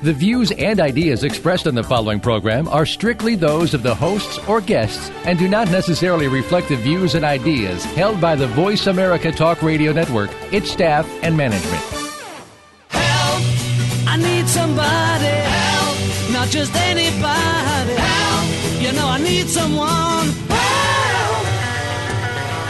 [0.00, 4.38] The views and ideas expressed on the following program are strictly those of the hosts
[4.46, 8.86] or guests and do not necessarily reflect the views and ideas held by the Voice
[8.86, 11.82] America Talk Radio Network, its staff, and management.
[12.90, 13.42] Help!
[14.06, 15.26] I need somebody.
[15.26, 15.98] Help!
[16.32, 17.94] Not just anybody.
[17.96, 18.80] Help!
[18.80, 20.28] You know I need someone.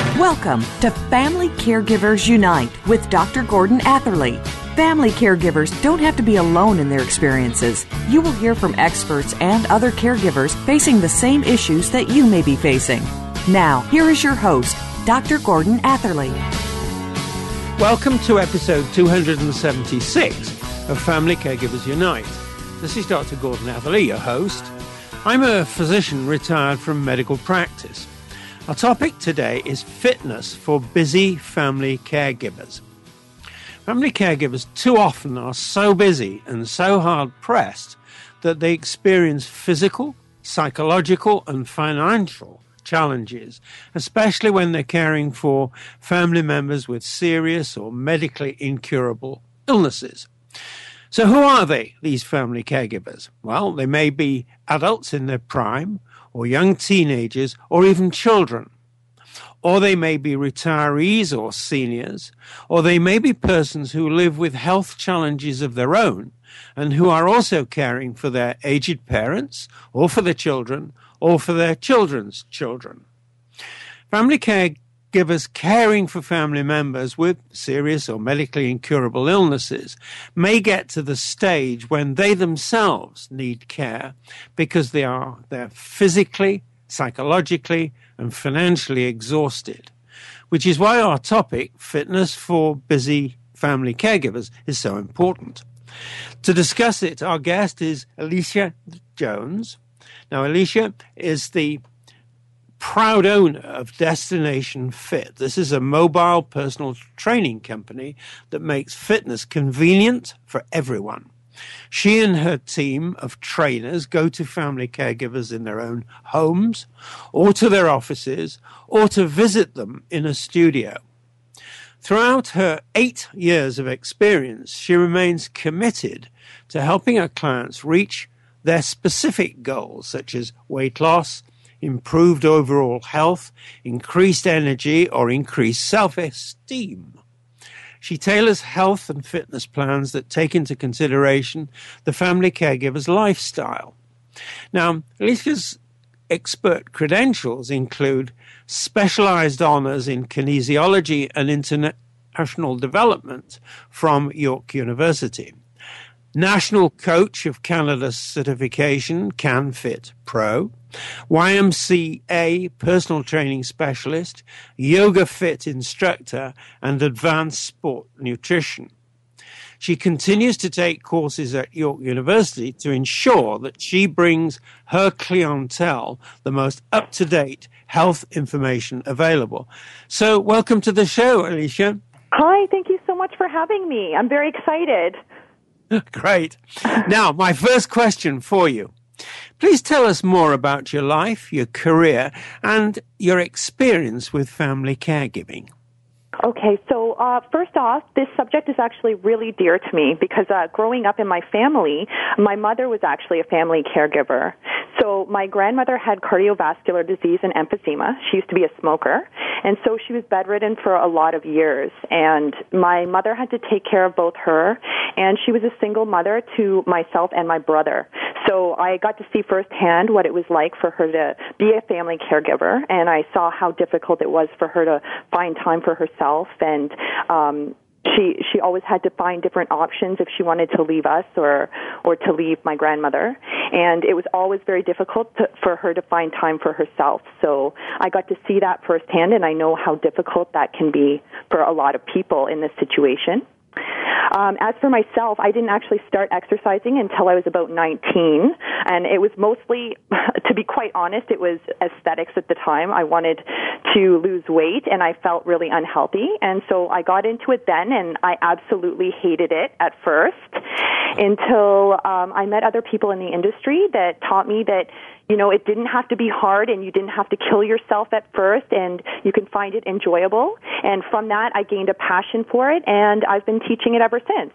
[0.09, 0.19] Help!
[0.19, 3.43] Welcome to Family Caregivers Unite with Dr.
[3.43, 4.41] Gordon Atherley.
[4.79, 7.85] Family caregivers don't have to be alone in their experiences.
[8.09, 12.43] You will hear from experts and other caregivers facing the same issues that you may
[12.43, 13.03] be facing.
[13.49, 15.41] Now, here is your host, Dr.
[15.41, 16.31] Gordon Atherley.
[17.81, 22.29] Welcome to episode 276 of Family Caregivers Unite.
[22.81, 23.35] This is Dr.
[23.35, 24.65] Gordon Atherley, your host.
[25.25, 28.07] I'm a physician retired from medical practice.
[28.69, 32.81] Our topic today is fitness for busy family caregivers.
[33.89, 37.97] Family caregivers too often are so busy and so hard pressed
[38.43, 43.63] that they experience physical, psychological, and financial challenges,
[43.95, 50.29] especially when they're caring for family members with serious or medically incurable illnesses.
[51.09, 53.31] So, who are they, these family caregivers?
[53.43, 56.01] Well, they may be adults in their prime,
[56.35, 58.69] or young teenagers, or even children
[59.69, 62.33] or they may be retirees or seniors,
[62.71, 66.33] or they may be persons who live with health challenges of their own
[66.75, 71.53] and who are also caring for their aged parents, or for their children, or for
[71.53, 73.05] their children's children.
[74.11, 79.99] Family caregivers caring for family members with serious or medically incurable illnesses
[80.35, 84.15] may get to the stage when they themselves need care
[84.57, 89.91] because they are they're physically, psychologically, and financially exhausted,
[90.49, 95.63] which is why our topic, fitness for busy family caregivers, is so important.
[96.43, 98.75] To discuss it, our guest is Alicia
[99.17, 99.79] Jones.
[100.31, 101.81] Now, Alicia is the
[102.79, 105.37] proud owner of Destination Fit.
[105.37, 108.17] This is a mobile personal training company
[108.51, 111.31] that makes fitness convenient for everyone.
[111.91, 116.87] She and her team of trainers go to family caregivers in their own homes
[117.33, 120.99] or to their offices or to visit them in a studio.
[122.01, 126.29] Throughout her eight years of experience, she remains committed
[126.69, 128.29] to helping her clients reach
[128.63, 131.43] their specific goals, such as weight loss,
[131.81, 133.53] improved overall health,
[133.85, 137.19] increased energy, or increased self esteem.
[138.09, 141.69] She tailors health and fitness plans that take into consideration
[142.05, 143.93] the family caregiver's lifestyle.
[144.73, 145.79] Now, Alicia's
[146.31, 148.33] expert credentials include
[148.65, 153.61] specialized honors in kinesiology and international development
[153.91, 155.53] from York University,
[156.35, 160.71] National Coach of Canada certification, CanFit Pro,
[161.31, 164.43] YMCA personal training specialist,
[164.77, 168.91] yoga fit instructor, and advanced sport nutrition.
[169.79, 176.19] She continues to take courses at York University to ensure that she brings her clientele
[176.43, 179.69] the most up to date health information available.
[180.09, 181.99] So, welcome to the show, Alicia.
[182.33, 184.15] Hi, thank you so much for having me.
[184.17, 185.17] I'm very excited.
[186.13, 186.57] Great.
[187.07, 188.93] Now, my first question for you
[189.59, 192.31] Please tell us more about your life, your career,
[192.63, 195.69] and your experience with family caregiving.
[196.45, 200.67] Okay, so uh, first off, this subject is actually really dear to me because uh,
[200.73, 204.53] growing up in my family, my mother was actually a family caregiver.
[205.01, 208.15] So my grandmother had cardiovascular disease and emphysema.
[208.31, 209.29] She used to be a smoker,
[209.63, 211.93] and so she was bedridden for a lot of years.
[212.11, 214.79] And my mother had to take care of both her,
[215.17, 218.09] and she was a single mother to myself and my brother.
[218.49, 221.83] So I got to see firsthand what it was like for her to be a
[221.83, 225.95] family caregiver, and I saw how difficult it was for her to find time for
[225.95, 226.91] herself and
[227.29, 227.75] um
[228.15, 231.69] she she always had to find different options if she wanted to leave us or
[232.05, 233.37] or to leave my grandmother.
[233.73, 237.23] And it was always very difficult to, for her to find time for herself.
[237.43, 241.23] So i got to see that firsthand and i know how difficult that can be
[241.51, 243.47] for a lot of people in this situation
[244.37, 248.55] Um, as for myself, I didn't actually start exercising until I was about 19,
[248.87, 249.97] and it was mostly,
[250.47, 252.93] to be quite honest, it was aesthetics at the time.
[252.93, 253.41] I wanted
[253.95, 257.93] to lose weight, and I felt really unhealthy, and so I got into it then,
[257.93, 260.37] and I absolutely hated it at first
[261.17, 264.87] until um, I met other people in the industry that taught me that
[265.29, 268.09] you know, it didn't have to be hard and you didn't have to kill yourself
[268.13, 270.57] at first and you can find it enjoyable.
[270.83, 274.21] And from that, I gained a passion for it and I've been teaching it ever
[274.27, 274.55] since.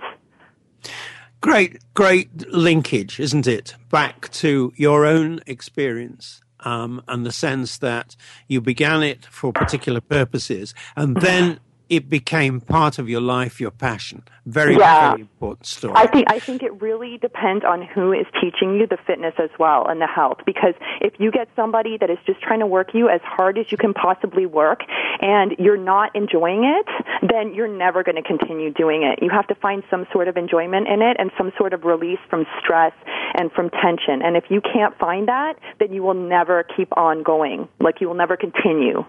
[1.42, 3.76] Great, great linkage, isn't it?
[3.90, 6.42] Back to your own experience.
[6.62, 8.16] Um, and the sense that
[8.48, 11.60] you began it for particular purposes and then
[11.96, 14.24] it became part of your life, your passion.
[14.46, 15.12] Very, yeah.
[15.12, 15.94] very important story.
[15.96, 19.52] I think I think it really depends on who is teaching you the fitness as
[19.60, 20.40] well and the health.
[20.46, 23.72] Because if you get somebody that is just trying to work you as hard as
[23.72, 24.82] you can possibly work,
[25.22, 26.88] and you're not enjoying it,
[27.22, 29.20] then you're never going to continue doing it.
[29.22, 32.20] You have to find some sort of enjoyment in it and some sort of release
[32.30, 32.94] from stress
[33.36, 34.22] and from tension.
[34.24, 37.68] And if you can't find that, then you will never keep on going.
[37.80, 39.06] Like you will never continue.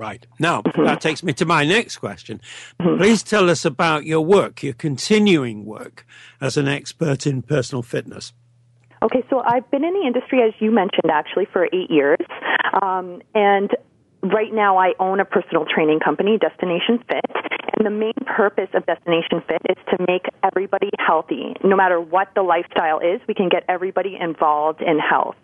[0.00, 0.26] Right.
[0.38, 0.84] Now, mm-hmm.
[0.84, 2.40] that takes me to my next question.
[2.80, 2.96] Mm-hmm.
[2.96, 6.06] Please tell us about your work, your continuing work
[6.40, 8.32] as an expert in personal fitness.
[9.02, 12.16] Okay, so I've been in the industry, as you mentioned, actually, for eight years.
[12.80, 13.76] Um, and
[14.22, 17.24] right now I own a personal training company, Destination Fit,
[17.84, 21.54] the main purpose of Destination Fit is to make everybody healthy.
[21.64, 25.36] No matter what the lifestyle is, we can get everybody involved in health.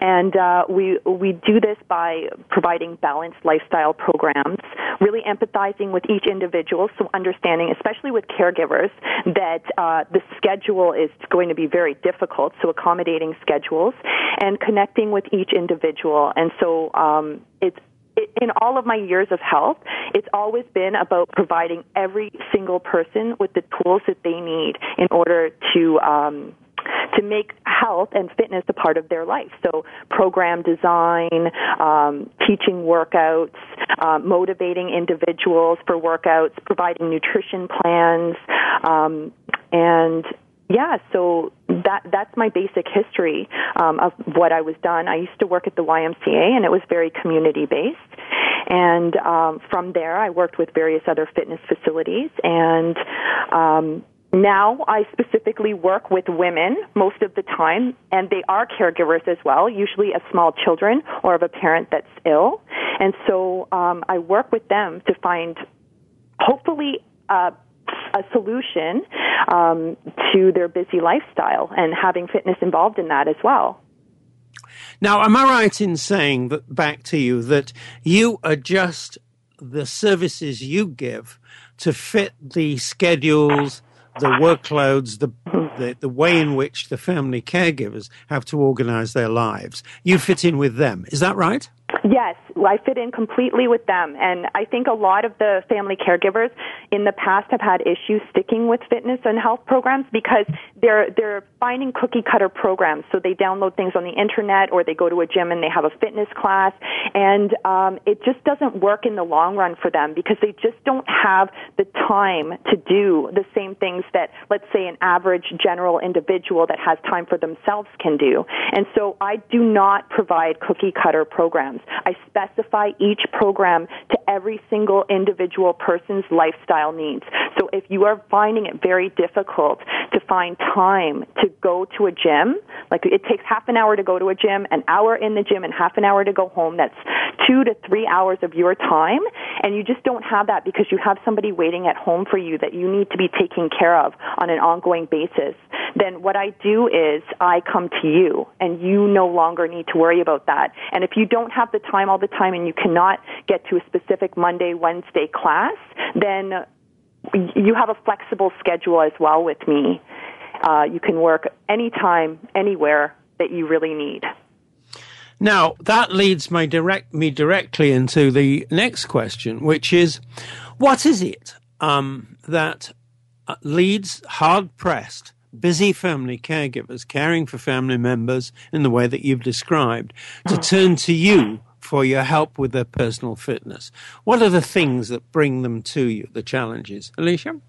[0.00, 4.58] And uh, we we do this by providing balanced lifestyle programs,
[5.00, 8.90] really empathizing with each individual, so understanding, especially with caregivers,
[9.26, 12.52] that uh, the schedule is going to be very difficult.
[12.62, 13.94] So accommodating schedules
[14.40, 16.32] and connecting with each individual.
[16.34, 17.78] And so um, it's
[18.16, 19.78] in all of my years of health,
[20.14, 25.08] it's always been about providing every single person with the tools that they need in
[25.10, 26.54] order to um,
[27.16, 29.50] to make health and fitness a part of their life.
[29.62, 33.54] So, program design, um, teaching workouts,
[33.98, 38.36] uh, motivating individuals for workouts, providing nutrition plans,
[38.84, 39.32] um,
[39.72, 40.24] and
[40.72, 45.08] yeah, so that that's my basic history um, of what I was done.
[45.08, 47.98] I used to work at the YMCA, and it was very community based.
[48.68, 52.96] And um, from there, I worked with various other fitness facilities, and
[53.52, 59.26] um, now I specifically work with women most of the time, and they are caregivers
[59.28, 62.62] as well, usually of small children or of a parent that's ill.
[62.98, 65.58] And so um, I work with them to find,
[66.40, 67.50] hopefully, uh,
[68.14, 69.02] a solution
[69.48, 69.96] um,
[70.32, 73.80] to their busy lifestyle and having fitness involved in that as well.
[75.00, 77.72] Now, am I right in saying that back to you that
[78.02, 79.18] you adjust
[79.60, 81.38] the services you give
[81.78, 83.82] to fit the schedules,
[84.20, 85.32] the workloads, the,
[85.78, 89.82] the, the way in which the family caregivers have to organize their lives?
[90.04, 91.04] You fit in with them.
[91.08, 91.68] Is that right?
[92.04, 94.16] Yes, I fit in completely with them.
[94.18, 96.50] And I think a lot of the family caregivers
[96.90, 100.46] in the past have had issues sticking with fitness and health programs because
[100.80, 103.04] they're, they're finding cookie cutter programs.
[103.12, 105.70] So they download things on the internet or they go to a gym and they
[105.72, 106.72] have a fitness class.
[107.14, 110.82] And um, it just doesn't work in the long run for them because they just
[110.84, 115.98] don't have the time to do the same things that, let's say, an average general
[115.98, 118.44] individual that has time for themselves can do.
[118.72, 121.80] And so I do not provide cookie cutter programs.
[122.04, 127.24] I specify each program to every single individual person's lifestyle needs.
[127.58, 129.80] So if you are finding it very difficult
[130.12, 132.56] to find time to go to a gym,
[132.90, 135.42] like it takes half an hour to go to a gym, an hour in the
[135.42, 136.94] gym, and half an hour to go home, that's
[137.46, 139.20] two to three hours of your time,
[139.62, 142.58] and you just don't have that because you have somebody waiting at home for you
[142.58, 145.54] that you need to be taking care of on an ongoing basis,
[145.96, 149.98] then what I do is I come to you, and you no longer need to
[149.98, 150.72] worry about that.
[150.92, 153.76] And if you don't have the time all the time and you cannot get to
[153.76, 155.76] a specific Monday, Wednesday class,
[156.14, 156.64] then
[157.54, 160.00] you have a flexible schedule as well with me.
[160.62, 164.22] Uh, you can work anytime, anywhere that you really need.
[165.40, 170.20] Now that leads my direct me directly into the next question, which is,
[170.78, 172.92] what is it um, that
[173.48, 179.24] uh, leads hard pressed busy family caregivers caring for family members in the way that
[179.24, 180.12] you've described
[180.48, 180.68] to mm.
[180.68, 183.90] turn to you for your help with their personal fitness.
[184.24, 187.12] What are the things that bring them to you, the challenges?
[187.18, 187.60] Alicia?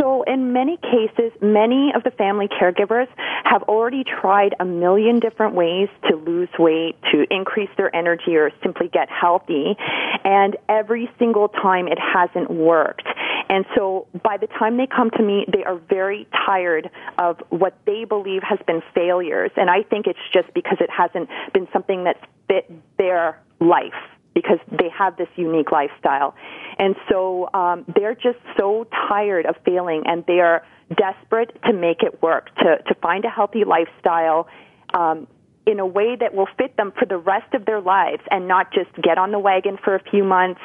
[0.00, 3.06] So, in many cases, many of the family caregivers
[3.44, 8.50] have already tried a million different ways to lose weight, to increase their energy, or
[8.62, 9.76] simply get healthy.
[10.24, 13.06] And every single time it hasn't worked.
[13.48, 17.74] And so by the time they come to me, they are very tired of what
[17.86, 19.50] they believe has been failures.
[19.56, 23.94] And I think it's just because it hasn't been something that's fit their life
[24.34, 26.34] because they have this unique lifestyle.
[26.78, 30.64] And so um, they're just so tired of failing and they are
[30.96, 34.46] desperate to make it work, to, to find a healthy lifestyle
[34.94, 35.26] um,
[35.66, 38.72] in a way that will fit them for the rest of their lives and not
[38.72, 40.60] just get on the wagon for a few months,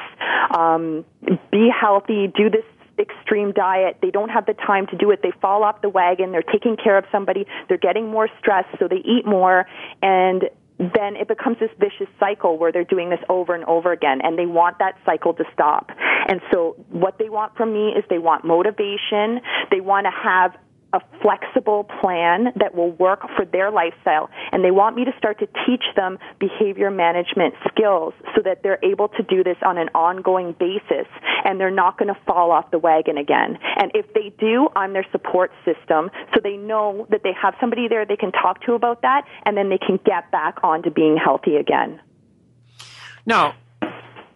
[0.56, 1.04] um,
[1.50, 2.64] be healthy, do this
[2.98, 3.98] extreme diet.
[4.00, 5.20] They don't have the time to do it.
[5.22, 6.32] They fall off the wagon.
[6.32, 7.46] They're taking care of somebody.
[7.68, 9.66] They're getting more stressed, so they eat more.
[10.00, 10.44] And
[10.78, 14.38] then it becomes this vicious cycle where they're doing this over and over again and
[14.38, 15.90] they want that cycle to stop.
[16.28, 19.40] And so what they want from me is they want motivation.
[19.70, 20.56] They want to have
[20.94, 24.30] a flexible plan that will work for their lifestyle.
[24.52, 28.78] And they want me to start to teach them behavior management skills so that they're
[28.84, 31.08] able to do this on an ongoing basis
[31.44, 33.58] and they're not going to fall off the wagon again.
[33.76, 37.88] And if they do, I'm their support system so they know that they have somebody
[37.88, 41.16] there they can talk to about that and then they can get back onto being
[41.16, 42.00] healthy again.
[43.26, 43.54] Now,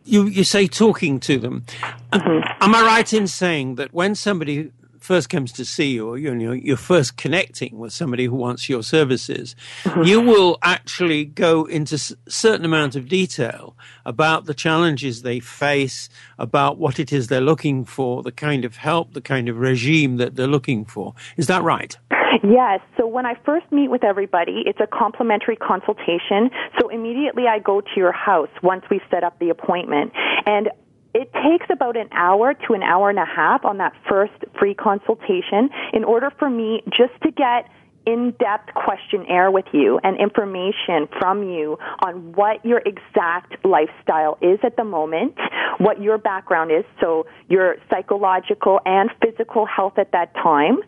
[0.04, 1.64] you, you say talking to them.
[2.12, 2.62] Mm-hmm.
[2.62, 4.72] Am I right in saying that when somebody
[5.08, 8.68] first comes to see you, or you know, you're first connecting with somebody who wants
[8.68, 10.02] your services, mm-hmm.
[10.02, 13.74] you will actually go into a certain amount of detail
[14.04, 18.76] about the challenges they face, about what it is they're looking for, the kind of
[18.76, 21.14] help, the kind of regime that they're looking for.
[21.38, 21.96] Is that right?
[22.42, 22.80] Yes.
[22.98, 26.50] So when I first meet with everybody, it's a complimentary consultation.
[26.78, 30.12] So immediately I go to your house once we've set up the appointment.
[30.44, 30.68] And
[31.14, 34.74] it takes about an hour to an hour and a half on that first free
[34.74, 37.68] consultation in order for me just to get
[38.06, 44.76] in-depth questionnaire with you and information from you on what your exact lifestyle is at
[44.76, 45.34] the moment,
[45.76, 50.78] what your background is, so your psychological and physical health at that time,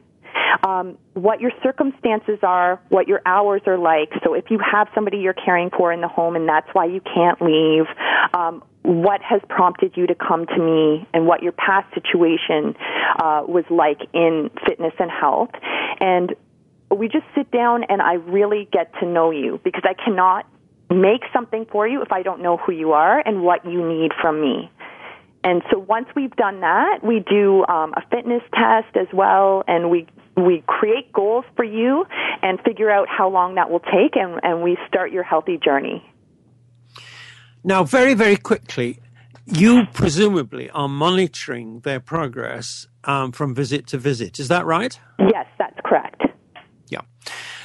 [0.67, 4.11] um, what your circumstances are, what your hours are like.
[4.25, 7.01] So if you have somebody you're caring for in the home and that's why you
[7.01, 7.87] can't leave,
[8.35, 12.75] um, what has prompted you to come to me and what your past situation
[13.23, 15.51] uh, was like in fitness and health.
[16.01, 16.35] And
[16.91, 20.47] we just sit down and I really get to know you because I cannot
[20.91, 24.13] make something for you if I don't know who you are and what you need
[24.21, 24.71] from me.
[25.43, 29.91] And so once we've done that, we do um, a fitness test as well, and
[29.91, 30.07] we
[30.45, 32.05] we create goals for you
[32.43, 36.05] and figure out how long that will take, and, and we start your healthy journey.
[37.63, 38.99] Now, very, very quickly,
[39.47, 44.39] you presumably are monitoring their progress um, from visit to visit.
[44.39, 44.99] Is that right?
[45.19, 46.23] Yes, that's correct.
[46.89, 47.03] Yeah.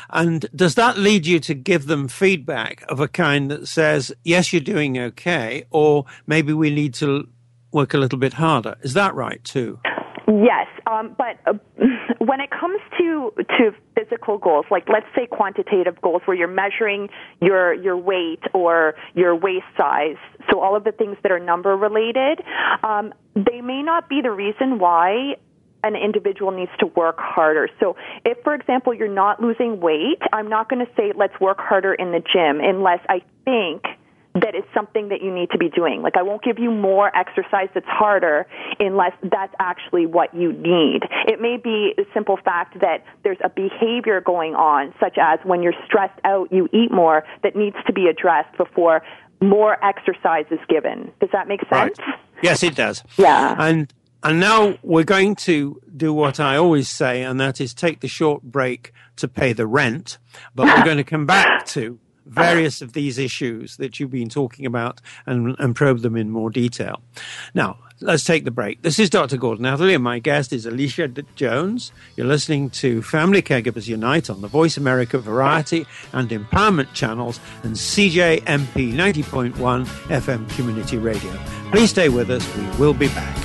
[0.10, 4.52] And does that lead you to give them feedback of a kind that says, yes,
[4.52, 7.28] you're doing okay, or maybe we need to
[7.72, 8.76] work a little bit harder?
[8.82, 9.80] Is that right, too?
[10.28, 11.54] Yes, um, but uh,
[12.18, 17.10] when it comes to to physical goals, like let's say quantitative goals, where you're measuring
[17.42, 20.18] your your weight or your waist size,
[20.50, 22.42] so all of the things that are number related,
[22.84, 25.36] um, they may not be the reason why
[25.84, 27.70] an individual needs to work harder.
[27.80, 31.60] So if, for example, you're not losing weight, I'm not going to say let's work
[31.60, 33.84] harder in the gym unless I think
[34.36, 36.02] that is something that you need to be doing.
[36.02, 38.46] Like I won't give you more exercise that's harder
[38.80, 41.02] unless that's actually what you need.
[41.28, 45.64] It may be a simple fact that there's a behavior going on, such as when
[45.64, 49.02] you're stressed out, you eat more, that needs to be addressed before
[49.42, 51.12] more exercise is given.
[51.20, 51.98] Does that make sense?
[52.00, 52.16] Right.
[52.44, 53.04] Yes, it does.
[53.18, 53.56] Yeah.
[53.58, 58.00] And and now we're going to do what I always say, and that is take
[58.00, 60.18] the short break to pay the rent.
[60.56, 64.66] But we're going to come back to various of these issues that you've been talking
[64.66, 67.02] about and, and probe them in more detail.
[67.54, 68.82] Now, let's take the break.
[68.82, 69.38] This is Dr.
[69.38, 71.92] Gordon Atherley, and my guest is Alicia Jones.
[72.16, 77.76] You're listening to Family Caregivers Unite on the Voice America Variety and Empowerment channels and
[77.76, 79.54] CJMP 90.1
[79.86, 81.32] FM Community Radio.
[81.72, 82.46] Please stay with us.
[82.58, 83.45] We will be back.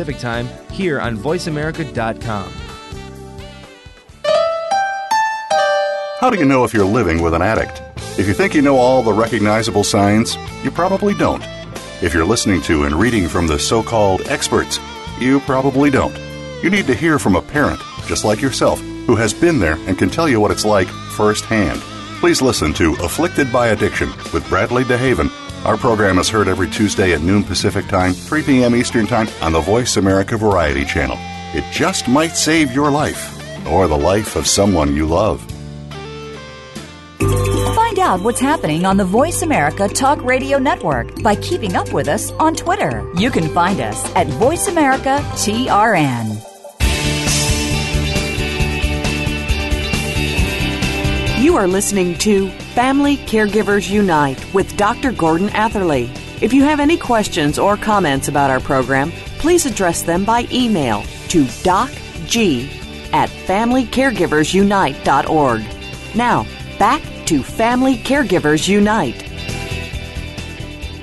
[0.09, 2.51] Time here on VoiceAmerica.com.
[6.19, 7.81] How do you know if you're living with an addict?
[8.19, 11.43] If you think you know all the recognizable signs, you probably don't.
[12.01, 14.79] If you're listening to and reading from the so called experts,
[15.19, 16.15] you probably don't.
[16.63, 19.97] You need to hear from a parent, just like yourself, who has been there and
[19.97, 21.79] can tell you what it's like firsthand.
[22.19, 25.29] Please listen to Afflicted by Addiction with Bradley DeHaven.
[25.63, 28.75] Our program is heard every Tuesday at noon Pacific Time, 3 p.m.
[28.75, 31.17] Eastern Time on the Voice America Variety Channel.
[31.53, 33.37] It just might save your life
[33.67, 35.39] or the life of someone you love.
[37.75, 42.07] Find out what's happening on the Voice America Talk Radio Network by keeping up with
[42.07, 43.07] us on Twitter.
[43.15, 46.50] You can find us at Voice America TRN.
[51.41, 55.11] You are listening to Family Caregivers Unite with Dr.
[55.11, 56.07] Gordon Atherley.
[56.39, 61.01] If you have any questions or comments about our program, please address them by email
[61.29, 62.69] to docg
[63.11, 66.15] at familycaregiversunite.org.
[66.15, 66.45] Now,
[66.77, 69.27] back to Family Caregivers Unite.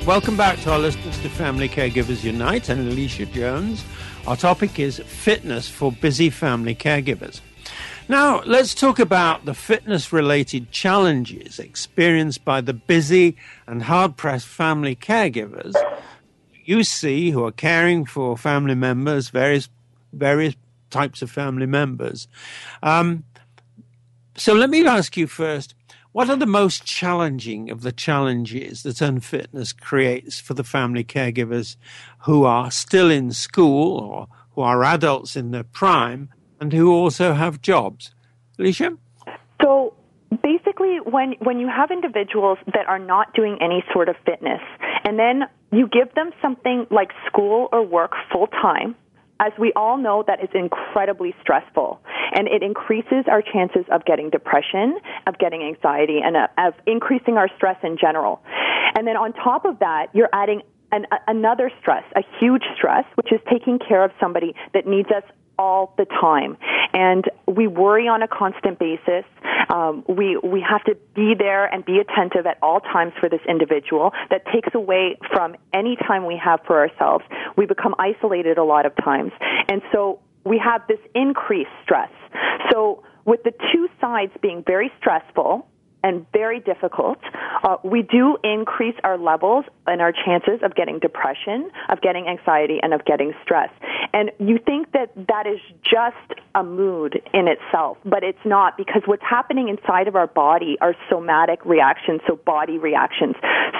[0.06, 3.84] Welcome back to our listeners to Family Caregivers Unite and Alicia Jones.
[4.24, 7.40] Our topic is fitness for busy family caregivers.
[8.08, 13.36] Now, let's talk about the fitness related challenges experienced by the busy
[13.66, 15.74] and hard pressed family caregivers
[16.68, 19.70] you see who are caring for family members, various,
[20.12, 20.54] various
[20.90, 22.28] types of family members.
[22.82, 23.24] Um,
[24.36, 25.74] so let me ask you first
[26.12, 31.76] what are the most challenging of the challenges that unfitness creates for the family caregivers
[32.20, 36.28] who are still in school or who are adults in their prime
[36.60, 38.14] and who also have jobs?
[38.58, 38.96] Alicia?
[39.62, 39.94] So
[40.42, 44.60] basically when when you have individuals that are not doing any sort of fitness
[45.04, 48.94] and then you give them something like school or work full time
[49.40, 52.00] as we all know, that is incredibly stressful.
[52.34, 57.36] And it increases our chances of getting depression, of getting anxiety, and uh, of increasing
[57.36, 58.42] our stress in general.
[58.96, 63.32] And then on top of that, you're adding an, another stress, a huge stress, which
[63.32, 65.22] is taking care of somebody that needs us
[65.58, 66.56] all the time.
[66.92, 69.24] And we worry on a constant basis.
[69.68, 73.40] Um, we, we have to be there and be attentive at all times for this
[73.48, 74.12] individual.
[74.30, 77.24] That takes away from any time we have for ourselves.
[77.56, 79.32] We become isolated a lot of times.
[79.68, 82.10] And so we have this increased stress.
[82.72, 85.66] So with the two sides being very stressful,
[86.02, 87.18] and very difficult,
[87.64, 92.78] uh, we do increase our levels and our chances of getting depression, of getting anxiety,
[92.82, 93.70] and of getting stress.
[94.12, 99.02] And you think that that is just a mood in itself, but it's not because
[99.06, 103.34] what's happening inside of our body are somatic reactions, so body reactions.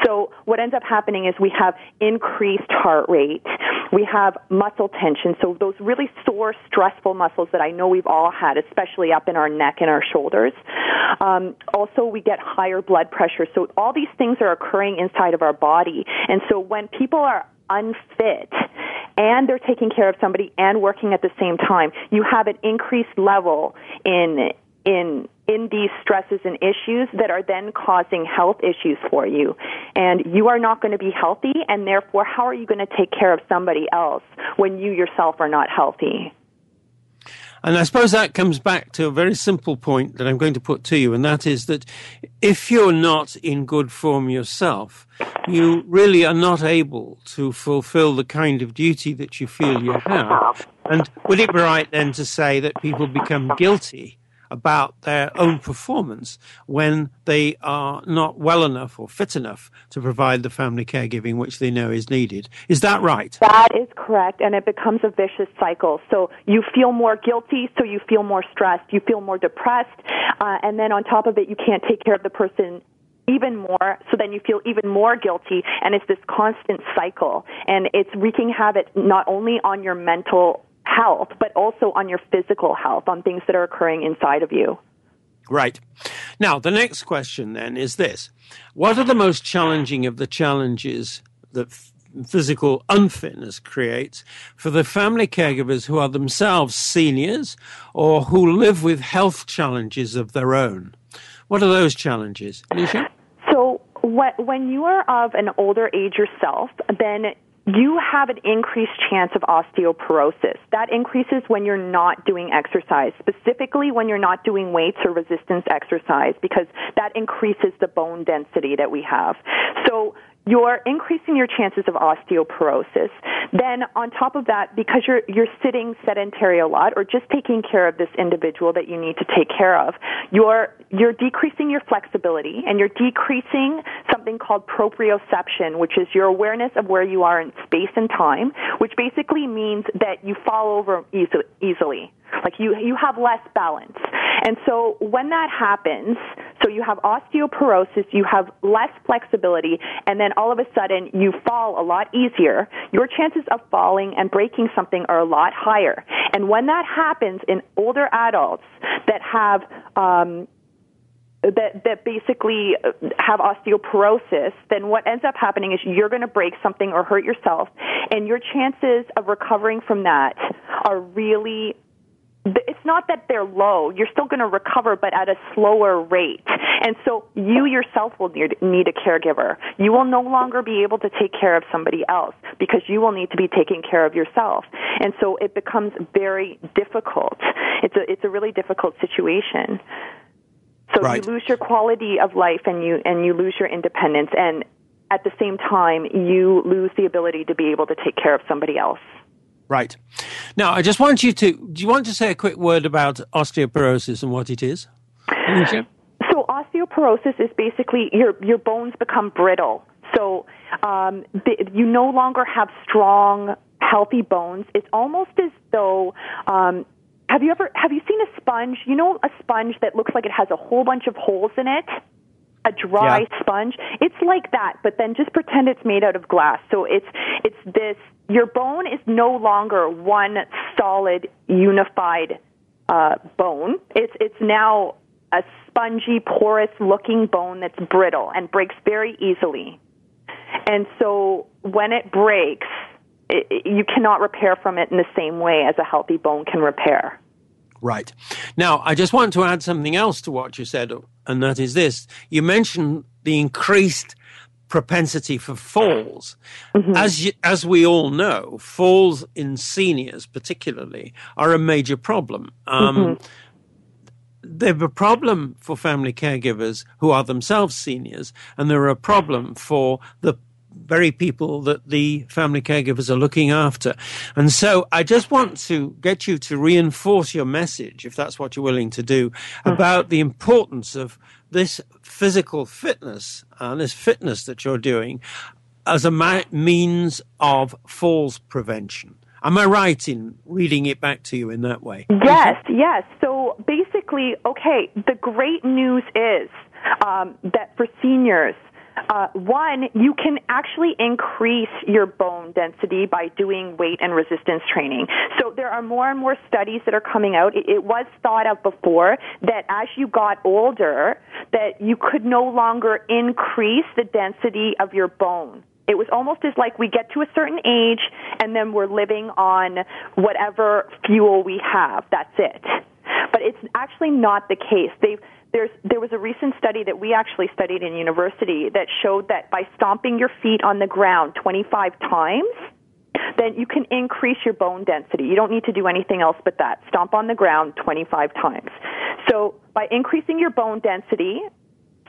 [0.05, 3.43] So what ends up happening is we have increased heart rate,
[3.93, 8.31] we have muscle tension, so those really sore, stressful muscles that I know we've all
[8.31, 10.53] had, especially up in our neck and our shoulders.
[11.21, 13.47] Um, also, we get higher blood pressure.
[13.55, 16.05] So all these things are occurring inside of our body.
[16.29, 18.53] And so when people are unfit
[19.17, 22.57] and they're taking care of somebody and working at the same time, you have an
[22.63, 24.51] increased level in
[24.85, 29.57] in in these stresses and issues that are then causing health issues for you.
[29.97, 32.97] And you are not going to be healthy and therefore how are you going to
[32.97, 34.23] take care of somebody else
[34.57, 36.33] when you yourself are not healthy?
[37.65, 40.61] And I suppose that comes back to a very simple point that I'm going to
[40.61, 41.85] put to you, and that is that
[42.41, 45.07] if you're not in good form yourself,
[45.49, 49.93] you really are not able to fulfill the kind of duty that you feel you
[49.93, 50.67] have.
[50.85, 54.18] And would it be right then to say that people become guilty
[54.51, 60.43] about their own performance when they are not well enough or fit enough to provide
[60.43, 62.49] the family caregiving which they know is needed.
[62.69, 63.37] Is that right?
[63.41, 66.01] That is correct, and it becomes a vicious cycle.
[66.11, 70.01] So you feel more guilty, so you feel more stressed, you feel more depressed,
[70.41, 72.83] uh, and then on top of it, you can't take care of the person
[73.29, 77.45] even more, so then you feel even more guilty, and it's this constant cycle.
[77.67, 82.75] And it's wreaking havoc not only on your mental health, but also on your physical
[82.75, 84.79] health, on things that are occurring inside of you.
[85.51, 85.81] Right.
[86.39, 88.31] Now, the next question then is this
[88.75, 91.23] What are the most challenging of the challenges
[91.53, 91.73] that
[92.27, 94.25] physical unfitness creates
[94.57, 97.57] for the family caregivers who are themselves seniors
[97.95, 100.95] or who live with health challenges of their own?
[101.49, 102.63] What are those challenges?
[102.71, 103.09] Alicia?
[103.51, 107.35] So, when you are of an older age yourself, then
[107.77, 110.57] you have an increased chance of osteoporosis.
[110.73, 115.65] That increases when you're not doing exercise, specifically when you're not doing weights or resistance
[115.71, 119.37] exercise, because that increases the bone density that we have.
[119.87, 120.15] So
[120.49, 123.11] you're increasing your chances of osteoporosis.
[123.53, 127.63] Then on top of that, because you're you're sitting sedentary a lot or just taking
[127.63, 129.95] care of this individual that you need to take care of,
[130.31, 136.73] you're you're decreasing your flexibility and you're decreasing something called proprioception, which is your awareness
[136.77, 141.05] of where you are in space and time, which basically means that you fall over
[141.61, 142.11] easily.
[142.45, 143.97] Like you, you have less balance.
[144.45, 146.17] And so when that happens,
[146.63, 151.33] so you have osteoporosis, you have less flexibility, and then all of a sudden you
[151.47, 156.05] fall a lot easier, your chances of falling and breaking something are a lot higher.
[156.33, 158.65] And when that happens in older adults
[159.07, 159.63] that have,
[159.97, 160.47] um,
[161.43, 162.75] that that basically
[163.19, 167.25] have osteoporosis, then what ends up happening is you're going to break something or hurt
[167.25, 167.69] yourself,
[168.11, 170.35] and your chances of recovering from that
[170.85, 171.77] are really
[172.67, 173.91] it's not that they're low.
[173.91, 176.43] You're still going to recover, but at a slower rate.
[176.47, 179.57] And so you yourself will need need a caregiver.
[179.79, 183.13] You will no longer be able to take care of somebody else because you will
[183.13, 184.65] need to be taking care of yourself.
[185.01, 187.39] And so it becomes very difficult.
[187.83, 189.81] It's a, it's a really difficult situation.
[190.95, 191.25] So right.
[191.25, 194.31] you lose your quality of life and you, and you lose your independence.
[194.37, 194.65] And
[195.11, 198.41] at the same time, you lose the ability to be able to take care of
[198.49, 198.99] somebody else.
[199.69, 199.97] Right.
[200.57, 203.21] Now, I just want you to, do you want to say a quick word about
[203.35, 204.89] osteoporosis and what it is?
[206.31, 209.85] So, osteoporosis is basically your, your bones become brittle.
[210.17, 210.47] So,
[210.83, 214.65] um, the, you no longer have strong, healthy bones.
[214.75, 216.15] It's almost as though,
[216.47, 216.87] um,
[217.29, 218.79] have you ever, have you seen a sponge?
[218.87, 221.69] You know, a sponge that looks like it has a whole bunch of holes in
[221.69, 221.85] it?
[222.69, 223.41] A dry yeah.
[223.41, 223.75] sponge.
[224.01, 226.61] It's like that, but then just pretend it's made out of glass.
[226.71, 227.07] So it's
[227.45, 227.97] it's this
[228.29, 230.37] your bone is no longer one
[230.79, 232.39] solid unified
[232.89, 233.77] uh, bone.
[233.95, 234.97] It's it's now
[235.33, 239.81] a spongy, porous looking bone that's brittle and breaks very easily.
[240.67, 242.67] And so when it breaks,
[243.31, 246.45] it, it, you cannot repair from it in the same way as a healthy bone
[246.45, 247.21] can repair.
[247.81, 248.13] Right.
[248.57, 250.93] Now, I just want to add something else to what you said,
[251.27, 252.07] and that is this.
[252.29, 254.17] You mentioned the increased
[254.69, 256.37] propensity for falls.
[256.75, 256.95] Mm-hmm.
[256.95, 262.51] As you, as we all know, falls in seniors, particularly, are a major problem.
[262.67, 263.25] Um, mm-hmm.
[264.43, 270.01] They're a problem for family caregivers who are themselves seniors, and they're a problem for
[270.21, 270.35] the
[270.87, 273.95] very people that the family caregivers are looking after.
[274.37, 278.57] And so I just want to get you to reinforce your message, if that's what
[278.57, 279.71] you're willing to do, mm-hmm.
[279.71, 281.19] about the importance of
[281.51, 285.21] this physical fitness and uh, this fitness that you're doing
[285.87, 289.15] as a ma- means of falls prevention.
[289.43, 292.07] Am I right in reading it back to you in that way?
[292.25, 293.05] Yes, yes.
[293.21, 296.51] So basically, okay, the great news is
[297.07, 298.57] um, that for seniors,
[299.09, 305.07] uh, one, you can actually increase your bone density by doing weight and resistance training.
[305.41, 307.57] So there are more and more studies that are coming out.
[307.57, 311.19] It, it was thought of before that as you got older,
[311.53, 315.63] that you could no longer increase the density of your bone.
[315.87, 318.01] It was almost as like we get to a certain age
[318.41, 319.79] and then we're living on
[320.17, 322.05] whatever fuel we have.
[322.11, 322.63] That's it.
[323.33, 324.91] But it's actually not the case.
[325.01, 325.21] They've
[325.53, 329.51] there's, there was a recent study that we actually studied in university that showed that
[329.51, 332.55] by stomping your feet on the ground 25 times,
[333.39, 335.25] then you can increase your bone density.
[335.25, 336.83] You don't need to do anything else but that.
[336.89, 338.71] Stomp on the ground 25 times.
[339.31, 341.41] So by increasing your bone density,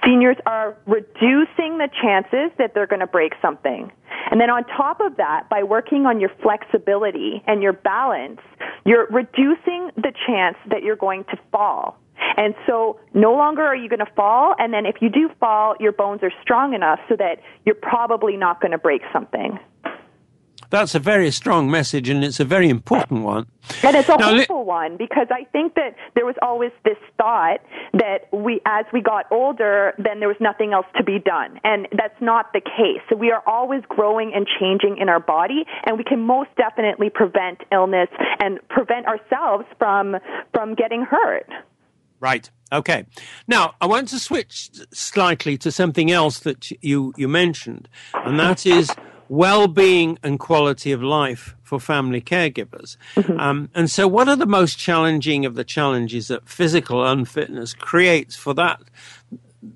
[0.06, 3.92] seniors are reducing the chances that they're going to break something.
[4.32, 8.42] And then on top of that, by working on your flexibility and your balance,
[8.86, 11.98] you're reducing the chance that you're going to fall.
[12.38, 14.56] And so no longer are you going to fall.
[14.58, 18.38] And then if you do fall, your bones are strong enough so that you're probably
[18.38, 19.60] not going to break something.
[20.70, 23.48] That's a very strong message, and it's a very important one.
[23.82, 26.98] And it's a now, hopeful li- one because I think that there was always this
[27.18, 27.62] thought
[27.94, 31.88] that we, as we got older, then there was nothing else to be done, and
[31.98, 33.02] that's not the case.
[33.10, 37.10] So we are always growing and changing in our body, and we can most definitely
[37.10, 40.18] prevent illness and prevent ourselves from
[40.54, 41.50] from getting hurt.
[42.20, 42.50] Right.
[42.72, 43.06] Okay.
[43.48, 48.66] Now, I want to switch slightly to something else that you, you mentioned, and that
[48.66, 48.92] is
[49.28, 52.98] well-being and quality of life for family caregivers.
[53.16, 53.40] Mm-hmm.
[53.40, 58.36] Um, and so, what are the most challenging of the challenges that physical unfitness creates
[58.36, 58.82] for that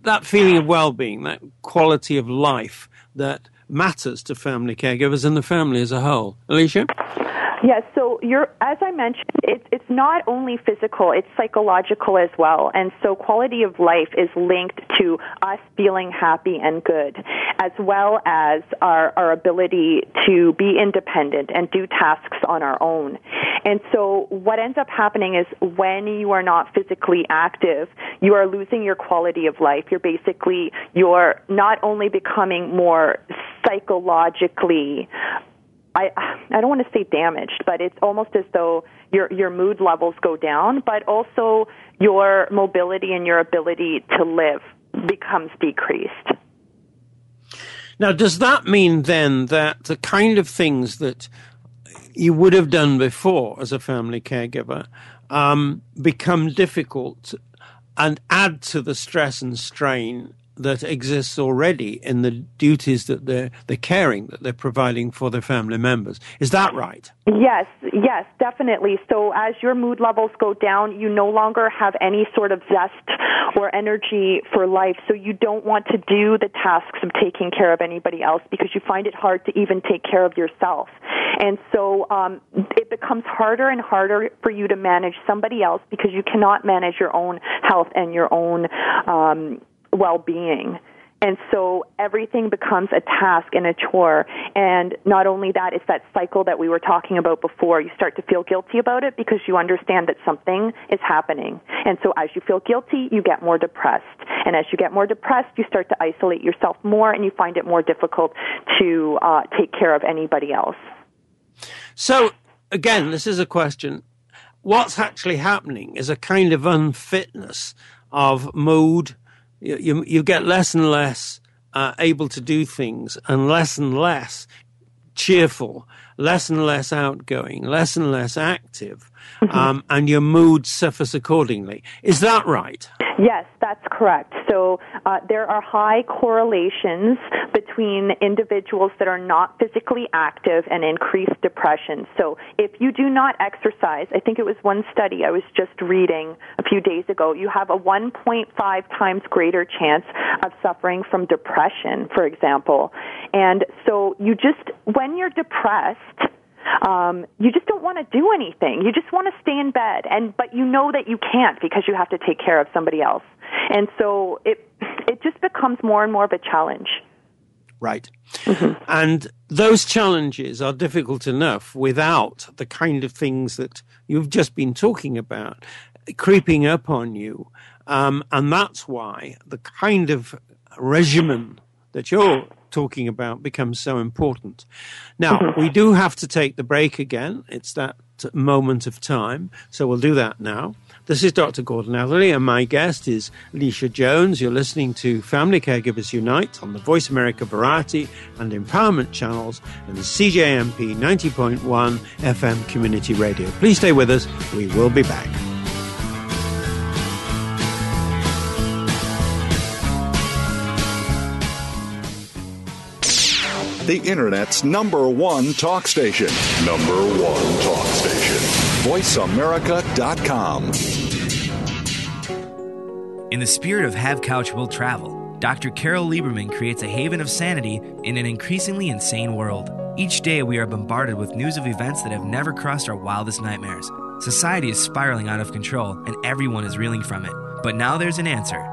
[0.03, 5.41] that feeling of well-being, that quality of life that matters to family caregivers and the
[5.41, 6.37] family as a whole.
[6.47, 6.85] Alicia?
[7.63, 12.69] Yes, so you're, as I mentioned, it's, it's not only physical, it's psychological as well.
[12.73, 17.23] And so quality of life is linked to us feeling happy and good,
[17.61, 23.17] as well as our, our ability to be independent and do tasks on our own.
[23.63, 27.87] And so what ends up happening is when you are not physically active,
[28.19, 29.85] you are losing your quality of life.
[29.89, 33.19] You're basically, you're not only becoming more
[33.65, 35.07] psychologically
[35.95, 36.11] I
[36.51, 40.15] I don't want to say damaged, but it's almost as though your your mood levels
[40.21, 41.67] go down, but also
[41.99, 44.61] your mobility and your ability to live
[45.07, 46.29] becomes decreased.
[47.99, 51.29] Now, does that mean then that the kind of things that
[52.13, 54.87] you would have done before as a family caregiver
[55.29, 57.33] um, become difficult
[57.97, 63.51] and add to the stress and strain that exists already in the duties that they're,
[63.67, 66.19] the caring that they're providing for their family members.
[66.39, 67.11] Is that right?
[67.25, 68.99] Yes, yes, definitely.
[69.09, 72.93] So as your mood levels go down, you no longer have any sort of zest
[73.55, 74.97] or energy for life.
[75.07, 78.69] So you don't want to do the tasks of taking care of anybody else because
[78.73, 80.89] you find it hard to even take care of yourself.
[81.39, 82.41] And so um,
[82.77, 86.95] it becomes harder and harder for you to manage somebody else because you cannot manage
[86.99, 88.67] your own health and your own
[89.07, 89.61] um,
[89.93, 90.79] well being.
[91.23, 94.25] And so everything becomes a task and a chore.
[94.57, 97.79] And not only that, it's that cycle that we were talking about before.
[97.79, 101.61] You start to feel guilty about it because you understand that something is happening.
[101.85, 104.03] And so as you feel guilty, you get more depressed.
[104.45, 107.55] And as you get more depressed, you start to isolate yourself more and you find
[107.55, 108.33] it more difficult
[108.79, 110.75] to uh, take care of anybody else.
[111.95, 112.31] So,
[112.69, 114.03] again, this is a question.
[114.61, 117.75] What's actually happening is a kind of unfitness
[118.11, 119.15] of mood,
[119.63, 121.39] you, you, get less and less
[121.73, 124.47] uh, able to do things and less and less
[125.15, 129.09] cheerful, less and less outgoing, less and less active.
[129.51, 131.83] Um, and your mood suffers accordingly.
[132.01, 132.89] Is that right?
[133.19, 134.33] Yes, that's correct.
[134.49, 137.17] So uh, there are high correlations
[137.53, 142.07] between individuals that are not physically active and increased depression.
[142.17, 145.79] So if you do not exercise, I think it was one study I was just
[145.81, 148.47] reading a few days ago, you have a 1.5
[148.97, 150.05] times greater chance
[150.43, 152.91] of suffering from depression, for example.
[153.33, 156.33] And so you just, when you're depressed,
[156.87, 158.81] um, you just don't want to do anything.
[158.85, 161.83] You just want to stay in bed, and but you know that you can't because
[161.87, 163.23] you have to take care of somebody else,
[163.69, 164.67] and so it
[165.07, 166.89] it just becomes more and more of a challenge.
[167.79, 168.09] Right,
[168.45, 168.81] mm-hmm.
[168.87, 174.73] and those challenges are difficult enough without the kind of things that you've just been
[174.73, 175.65] talking about
[176.17, 177.47] creeping up on you,
[177.87, 180.35] um, and that's why the kind of
[180.77, 181.59] regimen
[181.91, 184.65] that you're talking about becomes so important.
[185.17, 185.61] Now, mm-hmm.
[185.61, 187.45] we do have to take the break again.
[187.47, 187.95] It's that
[188.33, 189.51] moment of time.
[189.69, 190.75] So we'll do that now.
[191.05, 191.61] This is Dr.
[191.61, 194.39] Gordon Atherley, and my guest is Alicia Jones.
[194.39, 198.07] You're listening to Family Caregivers Unite on the Voice America Variety
[198.39, 201.57] and Empowerment channels and the CJMP 90.1
[202.19, 203.49] FM Community Radio.
[203.59, 204.27] Please stay with us.
[204.53, 205.42] We will be back.
[213.85, 216.27] The Internet's number one talk station.
[216.65, 218.37] Number one talk station.
[218.89, 220.71] VoiceAmerica.com.
[223.31, 225.69] In the spirit of Have Couch Will Travel, Dr.
[225.71, 229.69] Carol Lieberman creates a haven of sanity in an increasingly insane world.
[229.97, 233.41] Each day, we are bombarded with news of events that have never crossed our wildest
[233.41, 233.91] nightmares.
[234.19, 237.33] Society is spiraling out of control, and everyone is reeling from it.
[237.63, 238.72] But now there's an answer.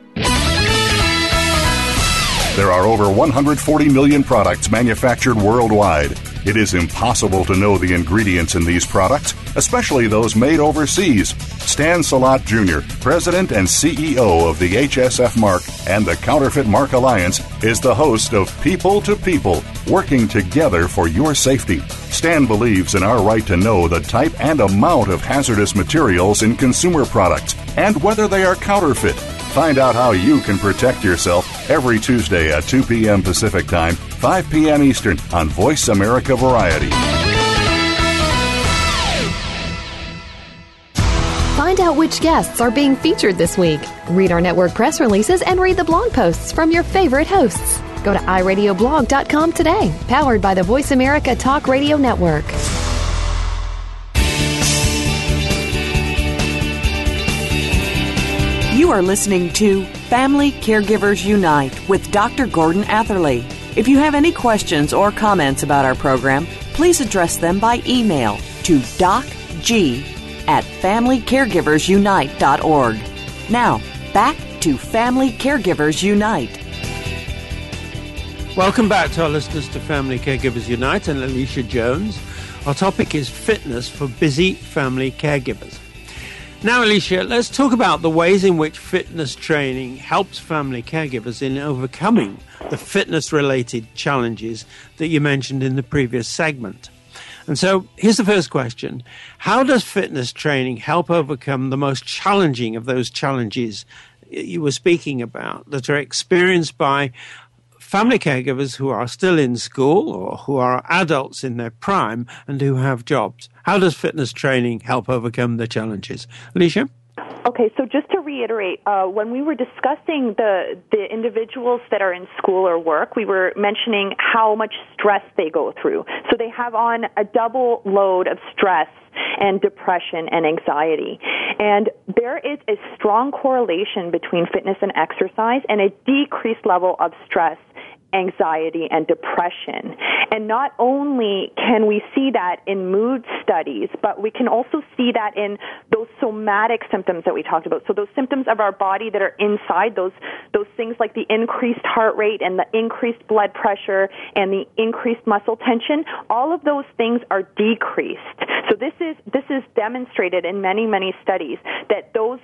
[2.55, 6.11] There are over 140 million products manufactured worldwide.
[6.43, 11.35] It is impossible to know the ingredients in these products, especially those made overseas.
[11.63, 17.41] Stan Salat Jr., President and CEO of the HSF Mark and the Counterfeit Mark Alliance,
[17.63, 21.79] is the host of People to People, working together for your safety.
[22.09, 26.55] Stan believes in our right to know the type and amount of hazardous materials in
[26.55, 29.15] consumer products and whether they are counterfeit.
[29.53, 33.21] Find out how you can protect yourself every Tuesday at 2 p.m.
[33.21, 34.83] Pacific Time, 5 p.m.
[34.83, 36.91] Eastern on Voice America Variety.
[41.57, 43.81] Find out which guests are being featured this week.
[44.11, 47.81] Read our network press releases and read the blog posts from your favorite hosts.
[48.03, 52.45] Go to iradioblog.com today, powered by the Voice America Talk Radio Network.
[58.77, 62.45] You are listening to Family Caregivers Unite with Dr.
[62.45, 63.45] Gordon Atherley.
[63.73, 68.35] If you have any questions or comments about our program, please address them by email
[68.63, 70.03] to docg
[70.47, 72.99] at familycaregiversunite.org.
[73.49, 73.81] Now,
[74.13, 76.57] back to Family Caregivers Unite.
[78.57, 82.19] Welcome back to our listeners to Family Caregivers Unite and Alicia Jones.
[82.65, 85.79] Our topic is fitness for busy family caregivers.
[86.63, 91.57] Now, Alicia, let's talk about the ways in which fitness training helps family caregivers in
[91.57, 92.37] overcoming
[92.69, 94.65] the fitness related challenges
[94.97, 96.91] that you mentioned in the previous segment.
[97.47, 99.01] And so here's the first question
[99.39, 103.83] How does fitness training help overcome the most challenging of those challenges
[104.29, 107.11] you were speaking about that are experienced by
[107.91, 112.61] family caregivers who are still in school or who are adults in their prime and
[112.61, 113.49] who have jobs?
[113.63, 116.25] How does fitness training help overcome the challenges?
[116.55, 116.87] Alicia?
[117.45, 122.13] Okay, so just to reiterate, uh, when we were discussing the the individuals that are
[122.13, 126.05] in school or work, we were mentioning how much stress they go through.
[126.29, 128.87] So they have on a double load of stress
[129.39, 131.19] and depression and anxiety.
[131.59, 137.11] And there is a strong correlation between fitness and exercise and a decreased level of
[137.25, 137.57] stress
[138.13, 139.95] anxiety and depression.
[140.31, 145.11] And not only can we see that in mood studies, but we can also see
[145.13, 145.57] that in
[145.93, 147.83] those somatic symptoms that we talked about.
[147.87, 150.13] So those symptoms of our body that are inside those
[150.53, 155.25] those things like the increased heart rate and the increased blood pressure and the increased
[155.25, 158.39] muscle tension, all of those things are decreased.
[158.69, 161.57] So this is this is demonstrated in many many studies
[161.89, 162.39] that those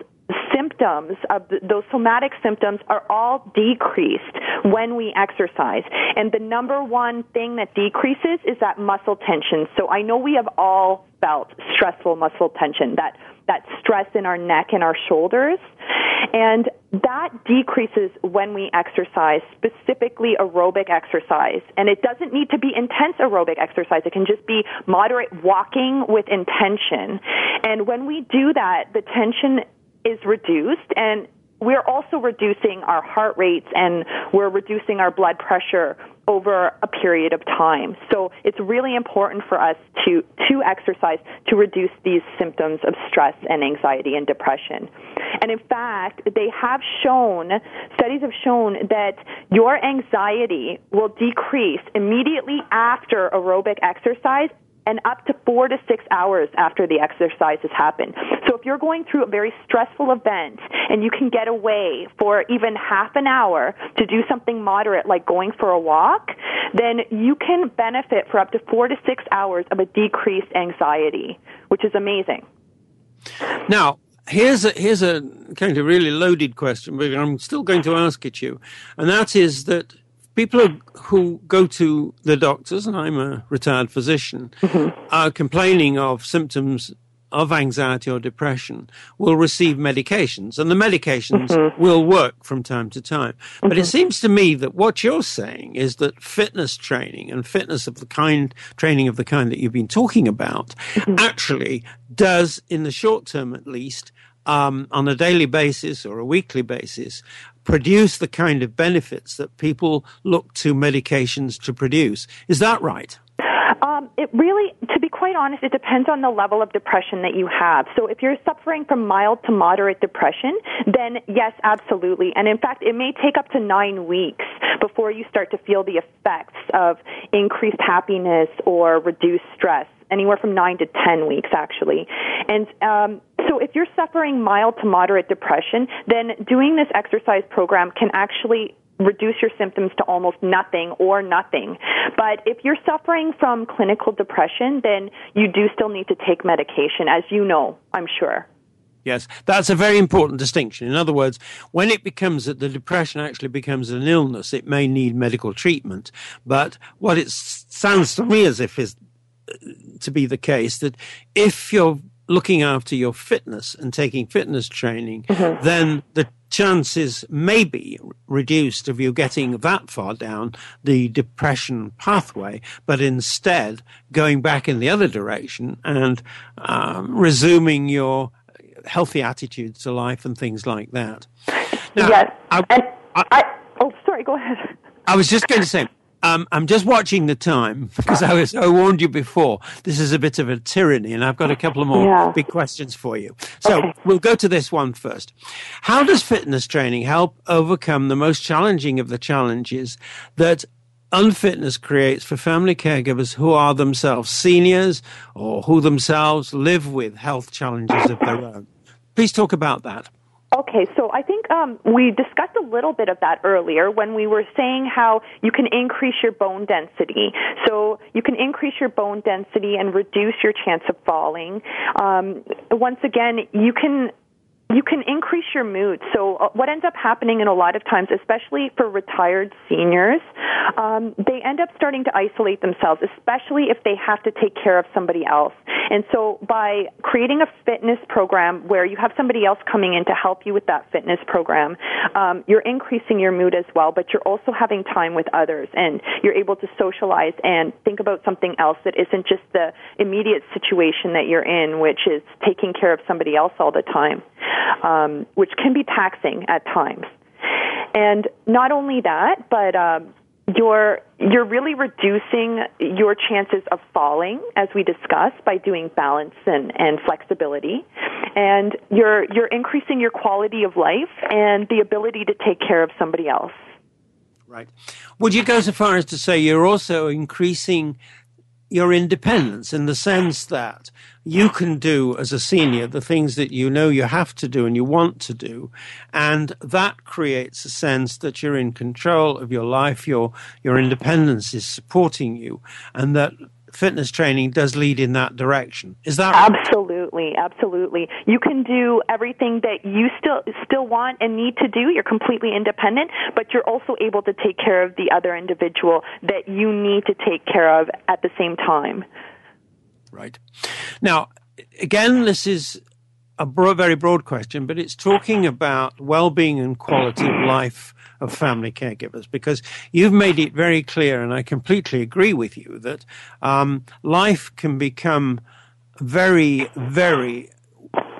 [0.53, 4.23] symptoms of those somatic symptoms are all decreased
[4.65, 5.83] when we exercise.
[6.15, 9.67] And the number one thing that decreases is that muscle tension.
[9.77, 14.37] So I know we have all felt stressful muscle tension, that that stress in our
[14.37, 15.59] neck and our shoulders.
[16.33, 21.61] And that decreases when we exercise, specifically aerobic exercise.
[21.77, 24.01] And it doesn't need to be intense aerobic exercise.
[24.05, 27.19] It can just be moderate walking with intention.
[27.63, 29.61] And when we do that, the tension
[30.07, 31.27] is reduced and
[31.59, 37.33] we're also reducing our heart rates and we're reducing our blood pressure over a period
[37.33, 37.95] of time.
[38.11, 43.33] So it's really important for us to, to exercise to reduce these symptoms of stress
[43.49, 44.89] and anxiety and depression.
[45.41, 47.49] And in fact, they have shown,
[47.95, 49.15] studies have shown that
[49.51, 54.49] your anxiety will decrease immediately after aerobic exercise
[54.87, 58.15] and up to four to six hours after the exercise has happened.
[58.47, 62.45] So if you're going through a very stressful event and you can get away for
[62.49, 66.29] even half an hour to do something moderate like going for a walk,
[66.73, 71.37] then you can benefit for up to four to six hours of a decreased anxiety,
[71.67, 72.45] which is amazing.
[73.67, 75.21] Now, here's a, here's a
[75.57, 78.61] kind of really loaded question, but I'm still going to ask it you,
[78.97, 79.95] and that is that
[80.37, 84.97] people who go to the doctors, and I'm a retired physician, mm-hmm.
[85.11, 86.93] are complaining of symptoms
[87.31, 91.81] of anxiety or depression will receive medications, and the medications mm-hmm.
[91.81, 93.33] will work from time to time.
[93.33, 93.67] Mm-hmm.
[93.67, 93.89] But it mm-hmm.
[93.89, 98.05] seems to me that what you're saying is that fitness training and fitness of the
[98.05, 101.15] kind, training of the kind that you've been talking about, mm-hmm.
[101.17, 104.11] actually does, in the short term at least,
[104.45, 107.21] um, on a daily basis or a weekly basis,
[107.67, 112.25] produce the kind of benefits that people look to medications to produce.
[112.47, 113.19] Is that right?
[113.81, 117.35] Um, it really, to be quite honest, it depends on the level of depression that
[117.35, 117.85] you have.
[117.95, 122.31] So if you're suffering from mild to moderate depression, then yes, absolutely.
[122.35, 124.45] And in fact, it may take up to nine weeks
[124.79, 126.97] before you start to feel the effects of
[127.33, 132.07] increased happiness or reduced stress anywhere from nine to ten weeks actually.
[132.47, 137.91] And um, so if you're suffering mild to moderate depression, then doing this exercise program
[137.91, 141.77] can actually reduce your symptoms to almost nothing or nothing.
[142.15, 147.07] But if you're suffering from clinical depression, then you do still need to take medication,
[147.07, 148.47] as you know, I'm sure.
[149.03, 150.85] Yes, that's a very important distinction.
[150.87, 151.39] In other words,
[151.71, 156.11] when it becomes that the depression actually becomes an illness, it may need medical treatment.
[156.45, 158.97] But what it sounds to me as if is
[159.99, 160.95] to be the case that
[161.35, 165.63] if you're looking after your fitness and taking fitness training, mm-hmm.
[165.63, 172.61] then the chances may be reduced of you getting that far down the depression pathway,
[172.85, 173.81] but instead
[174.11, 176.21] going back in the other direction and
[176.57, 178.31] um, resuming your
[178.85, 181.27] healthy attitudes to life and things like that.
[181.95, 182.31] Now, yes.
[182.51, 182.63] I,
[183.15, 184.57] I, I, oh, sorry, go ahead.
[185.05, 185.87] I was just going to say,
[186.23, 189.59] um, I'm just watching the time because I was I warned you before.
[189.83, 192.31] This is a bit of a tyranny, and I've got a couple of more Yeah.
[192.33, 193.35] big questions for you.
[193.59, 193.93] So Okay.
[194.05, 195.33] we'll go to this one first.
[195.81, 199.97] How does fitness training help overcome the most challenging of the challenges
[200.37, 200.65] that
[201.11, 205.01] unfitness creates for family caregivers who are themselves seniors
[205.35, 208.67] or who themselves live with health challenges of their own?
[209.15, 210.09] Please talk about that.
[210.55, 214.27] Okay, so I think um, we discussed a little bit of that earlier when we
[214.27, 217.33] were saying how you can increase your bone density.
[217.67, 221.61] So you can increase your bone density and reduce your chance of falling.
[221.99, 224.11] Um, once again, you can
[224.69, 226.01] you can increase your mood.
[226.13, 230.21] So uh, what ends up happening in a lot of times, especially for retired seniors,
[230.77, 234.77] um, they end up starting to isolate themselves, especially if they have to take care
[234.77, 235.53] of somebody else.
[235.89, 240.13] And so by creating a fitness program where you have somebody else coming in to
[240.13, 241.77] help you with that fitness program,
[242.15, 246.01] um, you're increasing your mood as well, but you're also having time with others and
[246.23, 251.13] you're able to socialize and think about something else that isn't just the immediate situation
[251.13, 254.21] that you're in, which is taking care of somebody else all the time,
[254.83, 257.05] um, which can be taxing at times.
[257.93, 260.13] And not only that, but um,
[260.55, 266.71] you're you're really reducing your chances of falling, as we discussed, by doing balance and,
[266.79, 267.85] and flexibility,
[268.35, 272.91] and you're you're increasing your quality of life and the ability to take care of
[272.99, 273.51] somebody else.
[274.47, 274.69] Right.
[275.19, 277.97] Would you go so far as to say you're also increasing
[278.69, 280.91] your independence in the sense that
[281.23, 284.65] you can do as a senior the things that you know you have to do
[284.65, 285.71] and you want to do.
[286.13, 291.53] And that creates a sense that you're in control of your life your your independence
[291.53, 292.61] is supporting you
[292.93, 293.33] and that
[293.73, 295.95] fitness training does lead in that direction.
[296.03, 296.57] Is that right?
[297.17, 298.07] Absolutely, absolutely.
[298.25, 301.89] You can do everything that you still still want and need to do.
[301.89, 306.47] You're completely independent, but you're also able to take care of the other individual that
[306.47, 309.03] you need to take care of at the same time.
[310.11, 310.37] Right.
[311.01, 311.29] Now,
[311.81, 312.81] again, this is
[313.39, 318.71] a very broad question, but it's talking about well-being and quality of life of family
[318.71, 319.61] caregivers because
[319.91, 323.05] you've made it very clear, and I completely agree with you that
[323.43, 325.39] um, life can become
[325.99, 327.49] very, very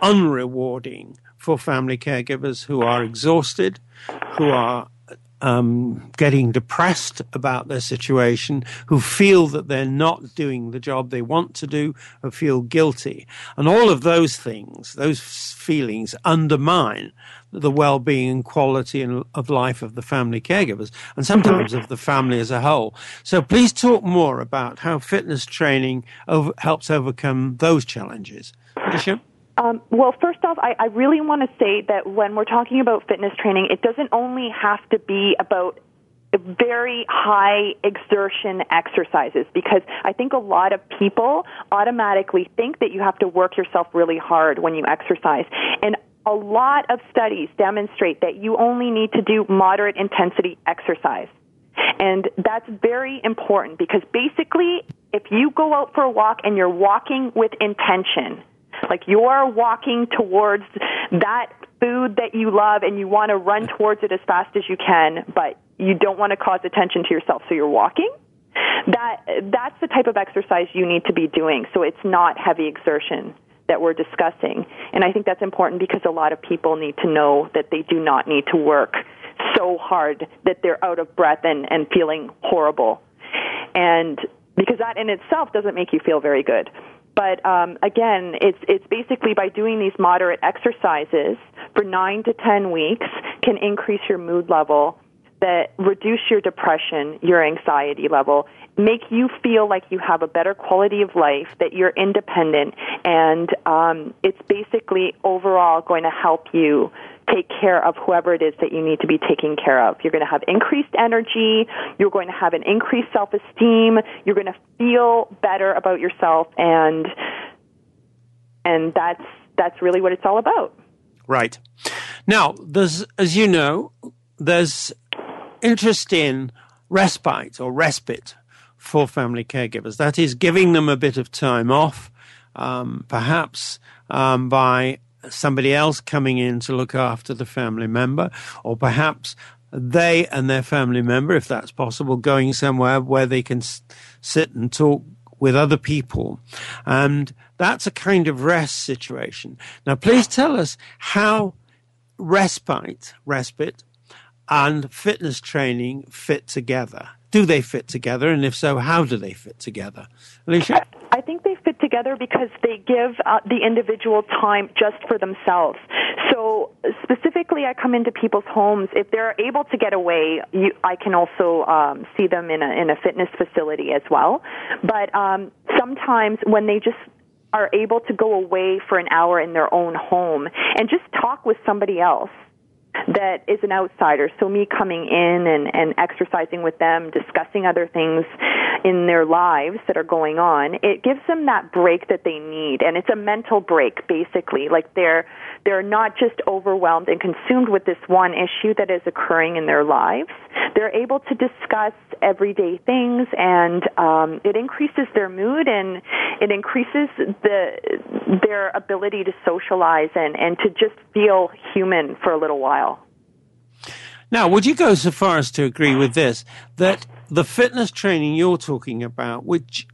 [0.02, 3.80] unrewarding for family caregivers who are exhausted,
[4.38, 4.88] who are
[5.42, 11.22] um, getting depressed about their situation, who feel that they're not doing the job they
[11.22, 13.28] want to do, who feel guilty.
[13.56, 17.12] And all of those things, those feelings undermine
[17.52, 22.40] the well-being and quality of life of the family caregivers and sometimes of the family
[22.40, 22.94] as a whole.
[23.24, 28.54] So please talk more about how fitness training over, helps overcome those challenges.
[28.76, 29.22] Alicia?
[29.58, 33.08] Um, well, first off, I, I really want to say that when we're talking about
[33.08, 35.80] fitness training, it doesn't only have to be about
[36.36, 43.02] very high exertion exercises because I think a lot of people automatically think that you
[43.02, 45.46] have to work yourself really hard when you exercise.
[45.82, 45.96] And
[46.26, 51.30] a lot of studies demonstrate that you only need to do moderate intensity exercise.
[52.00, 54.82] And that's very important because basically,
[55.14, 58.44] if you go out for a walk and you're walking with intention,
[58.90, 60.64] like you're walking towards
[61.12, 64.64] that food that you love and you want to run towards it as fast as
[64.68, 68.10] you can, but you don't want to cause attention to yourself, so you're walking.
[68.88, 69.22] That
[69.52, 71.66] that's the type of exercise you need to be doing.
[71.74, 73.36] So it's not heavy exertion
[73.68, 74.66] that we're discussing.
[74.94, 77.84] And I think that's important because a lot of people need to know that they
[77.84, 78.96] do not need to work
[79.56, 83.02] so hard that they're out of breath and, and feeling horrible.
[83.76, 84.20] And
[84.56, 86.70] because that in itself doesn't make you feel very good.
[87.18, 91.36] But um, again, it's it's basically by doing these moderate exercises
[91.74, 93.08] for nine to ten weeks
[93.42, 95.00] can increase your mood level,
[95.42, 98.48] that reduce your depression, your anxiety level,
[98.78, 103.50] make you feel like you have a better quality of life, that you're independent, and
[103.66, 106.92] um, it's basically overall going to help you
[107.34, 109.98] take care of whoever it is that you need to be taking care of.
[110.04, 111.68] You're going to have increased energy,
[112.00, 117.08] you're going to have an increased self-esteem, you're going to feel better about yourself and
[118.66, 119.24] and that's
[119.58, 120.78] that's really what it's all about.
[121.28, 121.58] Right.
[122.26, 123.92] Now, there's, as you know,
[124.38, 124.94] there's
[125.62, 126.52] interest in
[126.90, 128.36] respite or respite
[128.78, 129.98] for family caregivers.
[129.98, 132.12] That is giving them a bit of time off,
[132.56, 135.00] um, perhaps um, by
[135.30, 138.30] somebody else coming in to look after the family member,
[138.64, 139.36] or perhaps
[139.72, 143.82] they and their family member, if that's possible, going somewhere where they can s-
[144.22, 145.04] sit and talk
[145.40, 146.40] with other people.
[146.86, 149.58] And That's a kind of rest situation.
[149.86, 151.54] Now, please tell us how
[152.18, 153.84] respite, respite,
[154.50, 157.10] and fitness training fit together.
[157.32, 158.30] Do they fit together?
[158.30, 160.08] And if so, how do they fit together?
[160.48, 160.86] Alicia?
[161.18, 165.80] I think they fit together because they give uh, the individual time just for themselves.
[166.32, 166.70] So
[167.02, 168.90] specifically, I come into people's homes.
[168.94, 172.70] If they're able to get away, you, I can also um, see them in a
[172.70, 174.44] in a fitness facility as well.
[174.84, 176.98] But um, sometimes when they just
[177.52, 181.48] are able to go away for an hour in their own home and just talk
[181.48, 182.30] with somebody else
[183.08, 184.30] that is an outsider.
[184.40, 188.26] So me coming in and, and exercising with them, discussing other things
[188.84, 192.82] in their lives that are going on, it gives them that break that they need.
[192.82, 194.68] And it's a mental break, basically.
[194.70, 195.26] Like they're,
[195.66, 199.84] they're not just overwhelmed and consumed with this one issue that is occurring in their
[199.84, 200.30] lives.
[200.76, 206.02] They're able to discuss everyday things and um, it increases their mood and
[206.42, 212.40] it increases the, their ability to socialize and, and to just feel human for a
[212.40, 212.97] little while.
[214.32, 216.44] Now, would you go so far as to agree with this
[216.76, 219.88] that the fitness training you're talking about, which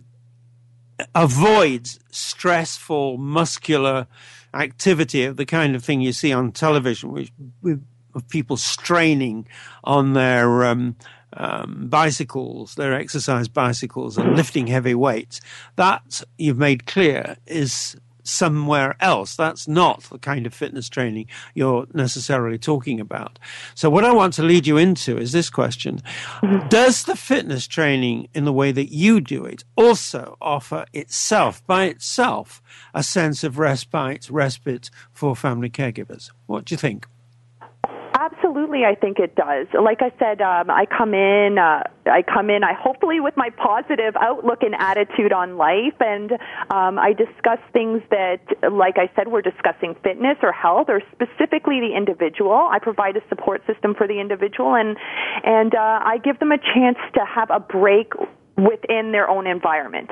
[1.13, 4.07] avoids stressful muscular
[4.53, 7.31] activity of the kind of thing you see on television, which
[7.61, 7.83] with
[8.15, 9.47] of people straining
[9.83, 10.95] on their um,
[11.35, 15.41] um, bicycles, their exercise bicycles, and lifting heavy weights,
[15.75, 19.35] that you've made clear is somewhere else.
[19.35, 23.39] That's not the kind of fitness training you're necessarily talking about.
[23.75, 26.01] So what I want to lead you into is this question.
[26.41, 26.69] Mm-hmm.
[26.69, 31.85] Does the fitness training in the way that you do it also offer itself by
[31.85, 32.61] itself
[32.93, 36.31] a sense of respite, respite for family caregivers?
[36.45, 37.07] What do you think?
[38.81, 39.67] I think it does.
[39.79, 43.49] Like I said, um, I come in, uh, I come in, I hopefully with my
[43.51, 46.31] positive outlook and attitude on life, and
[46.73, 51.79] um, I discuss things that, like I said, we're discussing fitness or health, or specifically
[51.79, 52.69] the individual.
[52.71, 54.97] I provide a support system for the individual, and
[55.43, 58.13] and uh, I give them a chance to have a break
[58.57, 60.09] within their own environment.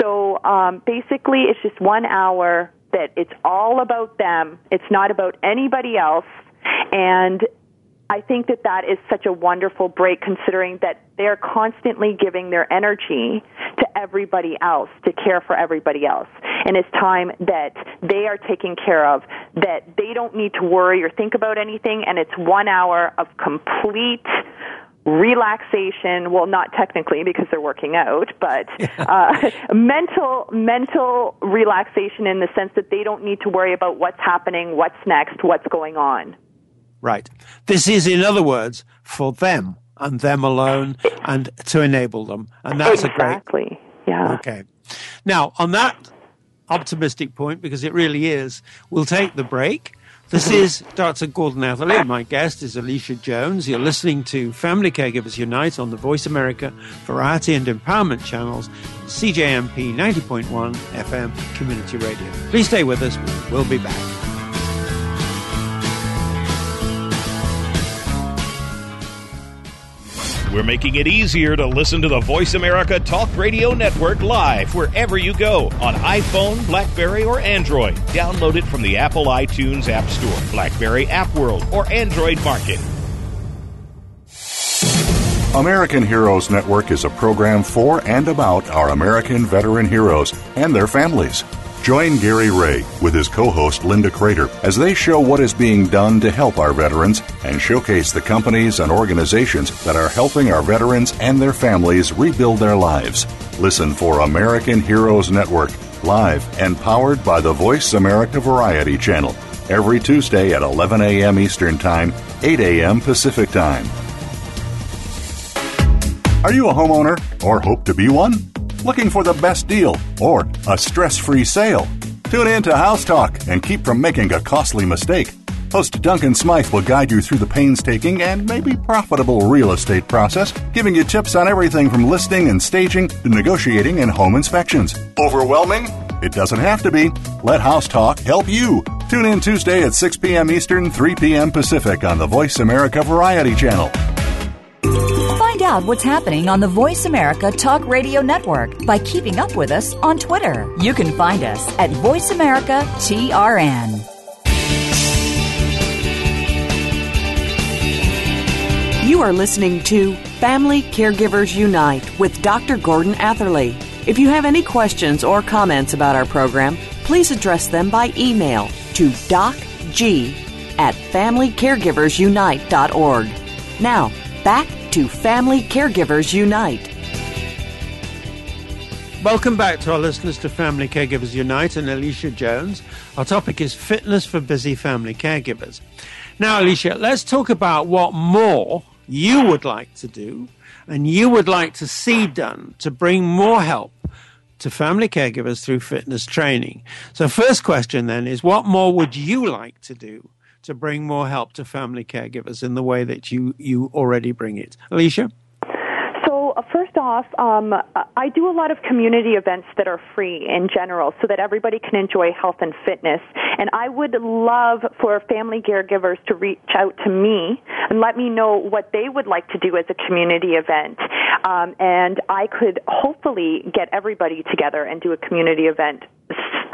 [0.00, 4.58] So um, basically, it's just one hour that it's all about them.
[4.70, 6.24] It's not about anybody else
[6.92, 7.42] and
[8.08, 12.72] I think that that is such a wonderful break considering that they're constantly giving their
[12.72, 13.42] energy
[13.78, 16.28] to everybody else, to care for everybody else.
[16.66, 19.22] And it's time that they are taken care of,
[19.54, 23.26] that they don't need to worry or think about anything, and it's one hour of
[23.38, 24.24] complete
[25.04, 26.32] relaxation.
[26.32, 28.66] Well not technically because they're working out but
[28.98, 34.18] uh, mental mental relaxation in the sense that they don't need to worry about what's
[34.18, 36.34] happening what's next what's going on
[37.06, 37.30] Right.
[37.66, 42.48] This is, in other words, for them and them alone and to enable them.
[42.64, 43.62] And that's exactly.
[43.62, 43.80] a great.
[44.08, 44.34] Yeah.
[44.34, 44.64] Okay.
[45.24, 46.10] Now, on that
[46.68, 49.92] optimistic point, because it really is, we'll take the break.
[50.30, 51.28] This is Dr.
[51.28, 52.02] Gordon Atherley.
[52.02, 53.68] My guest is Alicia Jones.
[53.68, 56.72] You're listening to Family Caregivers Unite on the Voice America
[57.04, 58.68] Variety and Empowerment channels,
[59.04, 62.32] CJMP 90.1 FM Community Radio.
[62.50, 63.16] Please stay with us.
[63.52, 64.25] We'll be back.
[70.56, 75.18] We're making it easier to listen to the Voice America Talk Radio Network live wherever
[75.18, 77.94] you go on iPhone, Blackberry, or Android.
[78.06, 82.80] Download it from the Apple iTunes App Store, Blackberry App World, or Android Market.
[85.54, 90.86] American Heroes Network is a program for and about our American veteran heroes and their
[90.86, 91.44] families.
[91.86, 95.86] Join Gary Ray with his co host Linda Crater as they show what is being
[95.86, 100.62] done to help our veterans and showcase the companies and organizations that are helping our
[100.62, 103.24] veterans and their families rebuild their lives.
[103.60, 105.70] Listen for American Heroes Network,
[106.02, 109.36] live and powered by the Voice America Variety Channel,
[109.70, 111.38] every Tuesday at 11 a.m.
[111.38, 112.12] Eastern Time,
[112.42, 113.00] 8 a.m.
[113.00, 113.86] Pacific Time.
[116.42, 118.55] Are you a homeowner or hope to be one?
[118.86, 121.86] Looking for the best deal or a stress free sale.
[122.30, 125.32] Tune in to House Talk and keep from making a costly mistake.
[125.72, 130.52] Host Duncan Smythe will guide you through the painstaking and maybe profitable real estate process,
[130.72, 134.94] giving you tips on everything from listing and staging to negotiating and home inspections.
[135.18, 135.88] Overwhelming?
[136.22, 137.10] It doesn't have to be.
[137.42, 138.84] Let House Talk help you.
[139.10, 140.50] Tune in Tuesday at 6 p.m.
[140.50, 141.50] Eastern, 3 p.m.
[141.50, 143.90] Pacific on the Voice America Variety Channel
[145.66, 149.94] out what's happening on the Voice America Talk Radio Network by keeping up with us
[149.94, 150.72] on Twitter.
[150.80, 154.00] You can find us at Voice America TRN.
[159.08, 162.76] You are listening to Family Caregivers Unite with Dr.
[162.76, 163.74] Gordon Atherley.
[164.06, 168.68] If you have any questions or comments about our program, please address them by email
[168.94, 170.32] to docg
[170.78, 173.28] at familycaregiversunite.org.
[173.80, 174.12] Now,
[174.44, 176.88] back to Family Caregivers Unite.
[179.22, 182.82] Welcome back to our listeners to Family Caregivers Unite and Alicia Jones.
[183.18, 185.82] Our topic is fitness for busy family caregivers.
[186.38, 190.48] Now, Alicia, let's talk about what more you would like to do
[190.86, 193.92] and you would like to see done to bring more help
[194.60, 196.82] to family caregivers through fitness training.
[197.12, 200.26] So, first question then is what more would you like to do
[200.66, 204.58] to bring more help to family caregivers in the way that you, you already bring
[204.58, 204.76] it?
[204.90, 205.30] Alicia?
[206.26, 207.72] So, uh, first off, um,
[208.16, 211.78] I do a lot of community events that are free in general so that everybody
[211.78, 213.20] can enjoy health and fitness.
[213.58, 218.28] And I would love for family caregivers to reach out to me and let me
[218.28, 220.98] know what they would like to do as a community event.
[221.44, 226.02] Um, and I could hopefully get everybody together and do a community event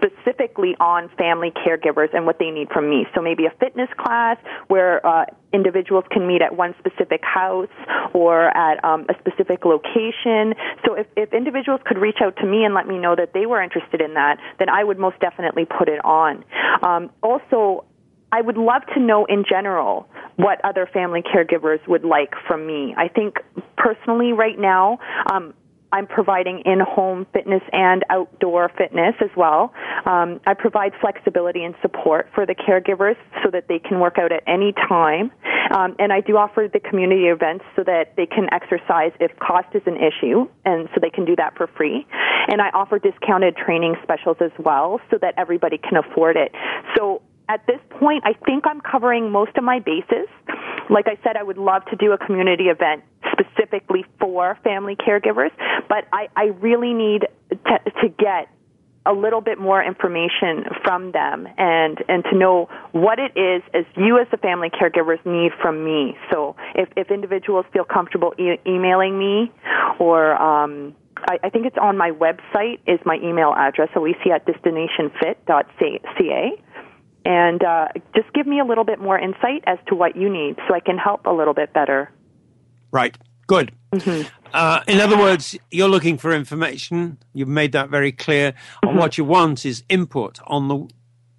[0.03, 3.07] specifically on family caregivers and what they need from me.
[3.15, 4.37] So maybe a fitness class
[4.69, 7.69] where uh, individuals can meet at one specific house
[8.13, 10.55] or at um, a specific location.
[10.85, 13.47] So if, if individuals could reach out to me and let me know that they
[13.47, 16.45] were interested in that, then I would most definitely put it on.
[16.83, 17.85] Um, also,
[18.33, 22.95] I would love to know in general what other family caregivers would like from me.
[22.97, 23.37] I think
[23.77, 24.99] personally right now,
[25.31, 25.53] um,
[25.93, 29.72] I'm providing in-home fitness and outdoor fitness as well.
[30.07, 34.32] Um, I provide flexibility and support for the caregivers so that they can work out
[34.32, 35.30] at any time.
[35.76, 39.68] Um, and I do offer the community events so that they can exercise if cost
[39.74, 42.07] is an issue, and so they can do that for free.
[42.49, 46.53] And I offer discounted training specials as well so that everybody can afford it.
[46.97, 50.28] So at this point, I think I'm covering most of my bases.
[50.90, 53.05] Like I said, I would love to do a community event
[53.43, 55.51] specifically for family caregivers,
[55.88, 58.49] but I, I really need to, to get
[59.05, 63.84] a little bit more information from them and and to know what it is as
[63.97, 66.16] you as the family caregivers need from me.
[66.30, 69.51] So if if individuals feel comfortable e- emailing me
[69.99, 74.47] or um, I, I think it's on my website is my email address, alicia at
[74.47, 76.62] destinationfit.ca
[77.24, 80.57] and uh, just give me a little bit more insight as to what you need
[80.68, 82.11] so I can help a little bit better.
[82.90, 83.16] Right.
[83.47, 83.72] Good.
[83.93, 84.28] Mm-hmm.
[84.53, 87.18] Uh, in other words, you're looking for information.
[87.32, 88.53] You've made that very clear.
[88.53, 88.88] Mm-hmm.
[88.88, 90.88] And what you want is input on the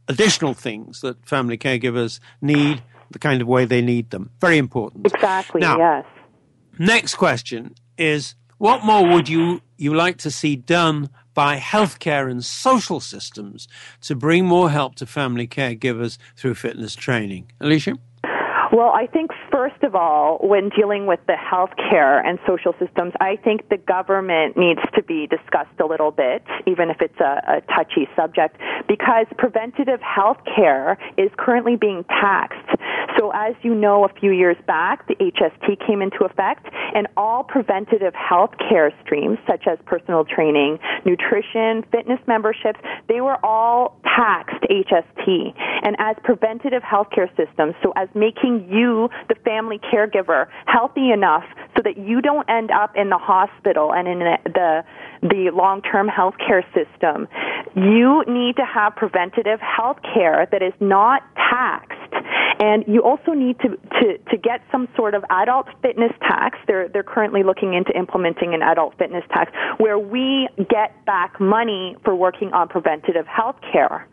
[0.08, 4.32] additional things that family caregivers need, the kind of way they need them.
[4.42, 5.06] Very important.
[5.08, 6.06] Exactly, now, yes.
[6.78, 12.44] Next question is what more would you, you like to see done by healthcare and
[12.44, 13.68] social systems
[14.02, 17.52] to bring more help to family caregivers through fitness training?
[17.60, 17.98] Alicia?
[18.74, 23.36] Well, I think first of all, when dealing with the healthcare and social systems, I
[23.36, 27.62] think the government needs to be discussed a little bit, even if it's a, a
[27.70, 28.58] touchy subject,
[28.88, 32.82] because preventative health care is currently being taxed.
[33.20, 37.44] So as you know, a few years back, the HST came into effect, and all
[37.44, 44.66] preventative health care streams, such as personal training, nutrition, fitness memberships, they were all taxed
[44.70, 45.54] HST.
[45.84, 51.44] And as preventative health care systems, so as making you, the family caregiver, healthy enough
[51.76, 54.84] so that you don't end up in the hospital and in the
[55.24, 57.28] the long-term health care system.
[57.76, 61.94] You need to have preventative health care that is not taxed.
[62.60, 66.60] And you also need to, to, to get some sort of adult fitness tax.
[66.68, 71.96] They're, they're currently looking into implementing an adult fitness tax where we get back money
[72.04, 74.08] for working on preventative health care.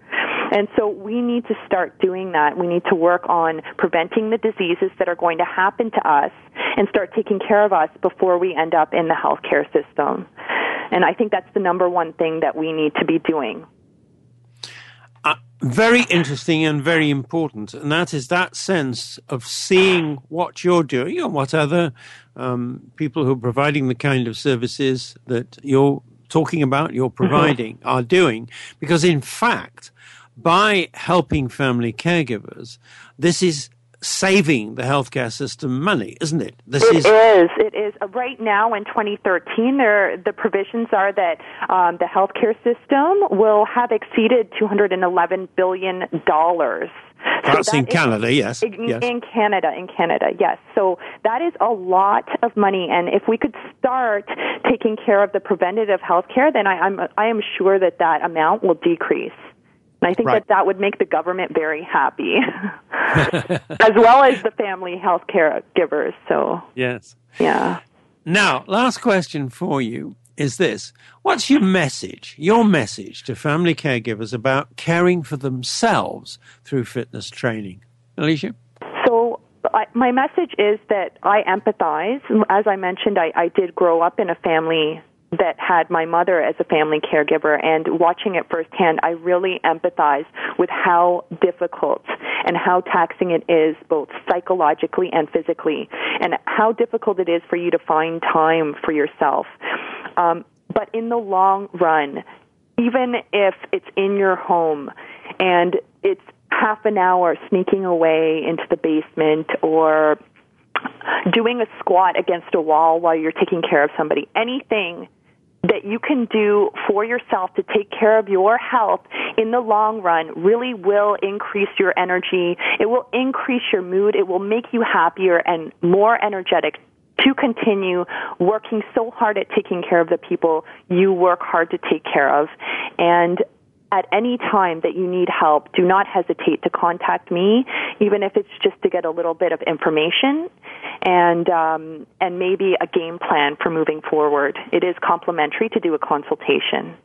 [0.50, 2.58] And so we need to start doing that.
[2.58, 6.32] We need to work on preventing the diseases that are going to happen to us
[6.76, 10.26] and start taking care of us before we end up in the healthcare system.
[10.90, 13.64] And I think that's the number one thing that we need to be doing.
[15.22, 20.82] Uh, very interesting and very important, and that is that sense of seeing what you're
[20.82, 21.92] doing and what other
[22.36, 27.16] um, people who are providing the kind of services that you're talking about, you're mm-hmm.
[27.16, 27.88] providing, mm-hmm.
[27.88, 28.48] are doing.
[28.78, 29.92] Because in fact,
[30.42, 32.78] by helping family caregivers,
[33.18, 33.70] this is
[34.02, 36.54] saving the healthcare system money, isn't it?
[36.66, 37.50] This it is, is.
[37.58, 37.94] It is.
[38.00, 41.36] Uh, right now in 2013, there the provisions are that
[41.68, 46.88] um, the healthcare system will have exceeded 211 billion dollars.
[47.44, 48.62] That's that in is, Canada, yes.
[48.62, 49.02] In, yes.
[49.02, 50.56] in Canada, in Canada, yes.
[50.74, 54.26] So that is a lot of money, and if we could start
[54.68, 58.24] taking care of the preventative health care, then I, I'm I am sure that that
[58.24, 59.32] amount will decrease.
[60.02, 60.46] And I think right.
[60.46, 62.36] that that would make the government very happy,
[62.92, 66.14] as well as the family health care givers.
[66.28, 67.80] So yes, yeah.
[68.24, 70.92] Now, last question for you is this.
[71.22, 77.84] What's your message, your message to family caregivers about caring for themselves through fitness training?
[78.16, 78.54] Alicia?
[79.06, 79.40] So,
[79.74, 82.22] I, my message is that I empathize.
[82.48, 86.42] As I mentioned, I, I did grow up in a family that had my mother
[86.42, 90.26] as a family caregiver and watching it firsthand, I really empathize
[90.58, 92.04] with how difficult
[92.44, 95.88] and how taxing it is both psychologically and physically
[96.20, 99.46] and how difficult it is for you to find time for yourself.
[100.16, 102.24] Um, but in the long run,
[102.78, 104.90] even if it's in your home
[105.38, 106.20] and it's
[106.50, 110.18] half an hour sneaking away into the basement or
[111.32, 115.08] doing a squat against a wall while you're taking care of somebody, anything
[115.62, 119.00] that you can do for yourself to take care of your health
[119.36, 122.56] in the long run really will increase your energy.
[122.78, 124.16] It will increase your mood.
[124.16, 126.78] It will make you happier and more energetic
[127.20, 128.06] to continue
[128.38, 132.42] working so hard at taking care of the people you work hard to take care
[132.42, 132.48] of.
[132.98, 133.38] And
[133.92, 137.64] at any time that you need help, do not hesitate to contact me,
[138.00, 140.48] even if it's just to get a little bit of information
[141.02, 144.58] and um, and maybe a game plan for moving forward.
[144.72, 146.96] It is complimentary to do a consultation.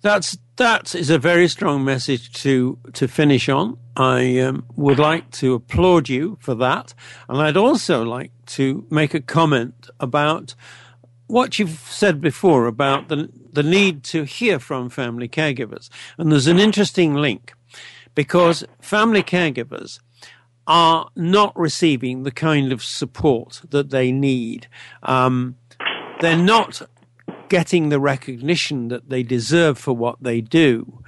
[0.00, 3.78] That's that is a very strong message to to finish on.
[3.96, 6.94] I um, would like to applaud you for that,
[7.28, 10.54] and I'd also like to make a comment about
[11.28, 15.88] what you've said before about the the need to hear from family caregivers.
[16.16, 17.54] And there's an interesting link
[18.14, 20.00] because family caregivers
[20.66, 24.68] are not receiving the kind of support that they need.
[25.02, 25.56] Um,
[26.20, 26.82] they're not
[27.48, 31.02] getting the recognition that they deserve for what they do.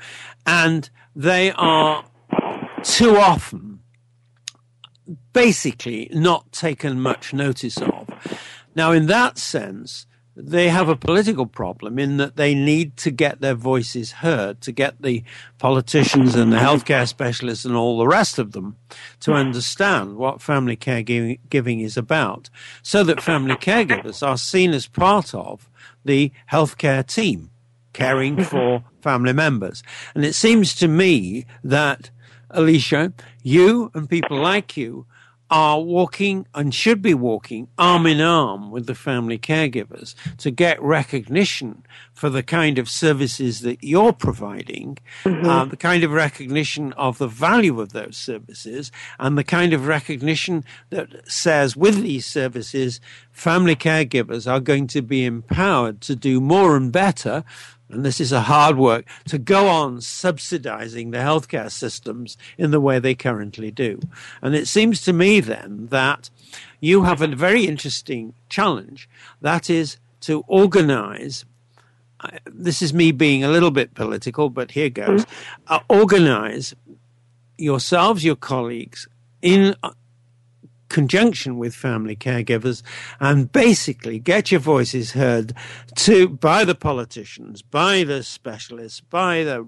[0.46, 2.04] And they are
[2.82, 3.80] too often
[5.32, 8.08] basically not taken much notice of.
[8.74, 10.06] Now, in that sense,
[10.36, 14.72] they have a political problem in that they need to get their voices heard, to
[14.72, 15.24] get the
[15.58, 18.76] politicians and the healthcare specialists and all the rest of them
[19.20, 22.48] to understand what family caregiving is about,
[22.82, 25.68] so that family caregivers are seen as part of
[26.04, 27.50] the healthcare team
[27.92, 29.82] caring for family members.
[30.14, 32.10] And it seems to me that,
[32.50, 33.12] Alicia,
[33.42, 35.06] you and people like you
[35.50, 40.80] are walking and should be walking arm in arm with the family caregivers to get
[40.80, 45.46] recognition for the kind of services that you're providing, mm-hmm.
[45.46, 49.86] uh, the kind of recognition of the value of those services, and the kind of
[49.86, 53.00] recognition that says with these services,
[53.32, 57.44] family caregivers are going to be empowered to do more and better
[57.90, 62.80] and this is a hard work, to go on subsidizing the healthcare systems in the
[62.80, 64.00] way they currently do.
[64.42, 66.30] And it seems to me then that
[66.80, 69.08] you have a very interesting challenge.
[69.40, 71.44] That is to organize.
[72.44, 75.24] This is me being a little bit political, but here goes.
[75.24, 75.74] Mm-hmm.
[75.74, 76.74] Uh, organize
[77.56, 79.08] yourselves, your colleagues,
[79.42, 79.74] in
[80.90, 82.82] conjunction with family caregivers
[83.18, 85.54] and basically get your voices heard
[85.94, 89.66] to by the politicians, by the specialists, by the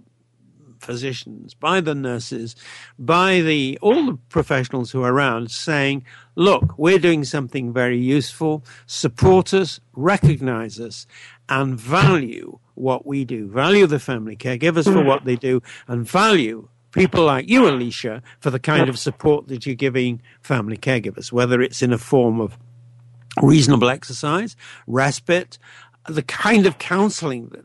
[0.83, 2.57] physicians, by the nurses,
[2.99, 6.05] by the all the professionals who are around saying,
[6.35, 11.07] look, we're doing something very useful, support us, recognize us,
[11.49, 13.49] and value what we do.
[13.49, 18.51] Value the family caregivers for what they do and value people like you, Alicia, for
[18.51, 22.57] the kind of support that you're giving family caregivers, whether it's in a form of
[23.43, 25.59] reasonable exercise, respite,
[26.07, 27.64] the kind of counseling that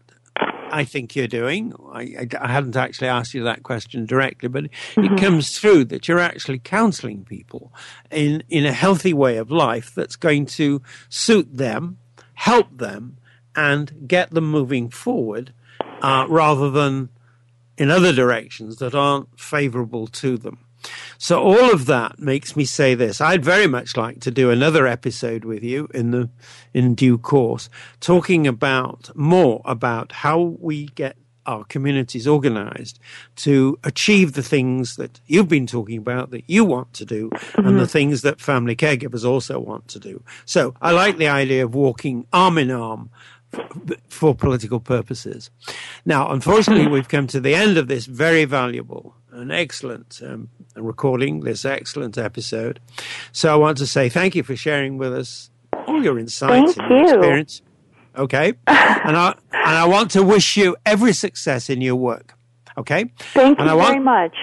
[0.72, 1.74] I think you're doing.
[1.92, 5.06] I, I, hadn't actually asked you that question directly, but mm-hmm.
[5.06, 7.74] it comes through that you're actually counseling people
[8.12, 11.98] in, in a healthy way of life that's going to suit them,
[12.34, 13.18] help them,
[13.56, 15.54] and get them moving forward
[16.02, 17.10] uh, rather than
[17.78, 20.60] in other directions that aren't favorable to them.
[21.18, 23.20] So all of that makes me say this.
[23.20, 26.30] I'd very much like to do another episode with you in the
[26.74, 27.70] in due course,
[28.00, 31.18] talking about more about how we get
[31.48, 33.00] our communities organized
[33.38, 37.66] to achieve the things that you've been talking about that you want to do mm-hmm.
[37.66, 37.92] and the mm-hmm.
[37.92, 40.22] things that family caregivers also want to do.
[40.46, 43.10] So I like the idea of walking arm in arm
[44.10, 45.50] for, political purposes.
[46.06, 51.42] Now, unfortunately, we've come to the end of this very valuable and excellent um, recording,
[51.42, 52.80] this excellent episode.
[53.32, 55.50] So I want to say thank you for sharing with us
[55.88, 57.14] all your insights thank and your you.
[57.14, 57.62] experience.
[58.18, 62.34] Okay, and I and I want to wish you every success in your work.
[62.78, 64.36] Okay, thank and you want, very much.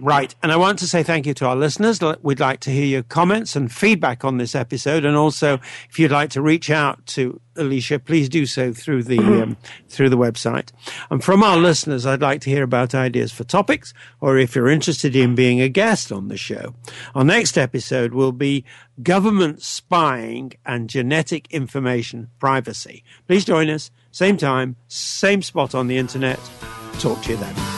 [0.00, 0.32] Right.
[0.44, 2.00] And I want to say thank you to our listeners.
[2.22, 5.04] We'd like to hear your comments and feedback on this episode.
[5.04, 5.54] And also,
[5.90, 9.56] if you'd like to reach out to Alicia, please do so through the, um,
[9.88, 10.70] through the website.
[11.10, 14.68] And from our listeners, I'd like to hear about ideas for topics or if you're
[14.68, 16.74] interested in being a guest on the show.
[17.16, 18.64] Our next episode will be
[19.02, 23.02] government spying and genetic information privacy.
[23.26, 23.90] Please join us.
[24.12, 26.38] Same time, same spot on the internet.
[27.00, 27.77] Talk to you then.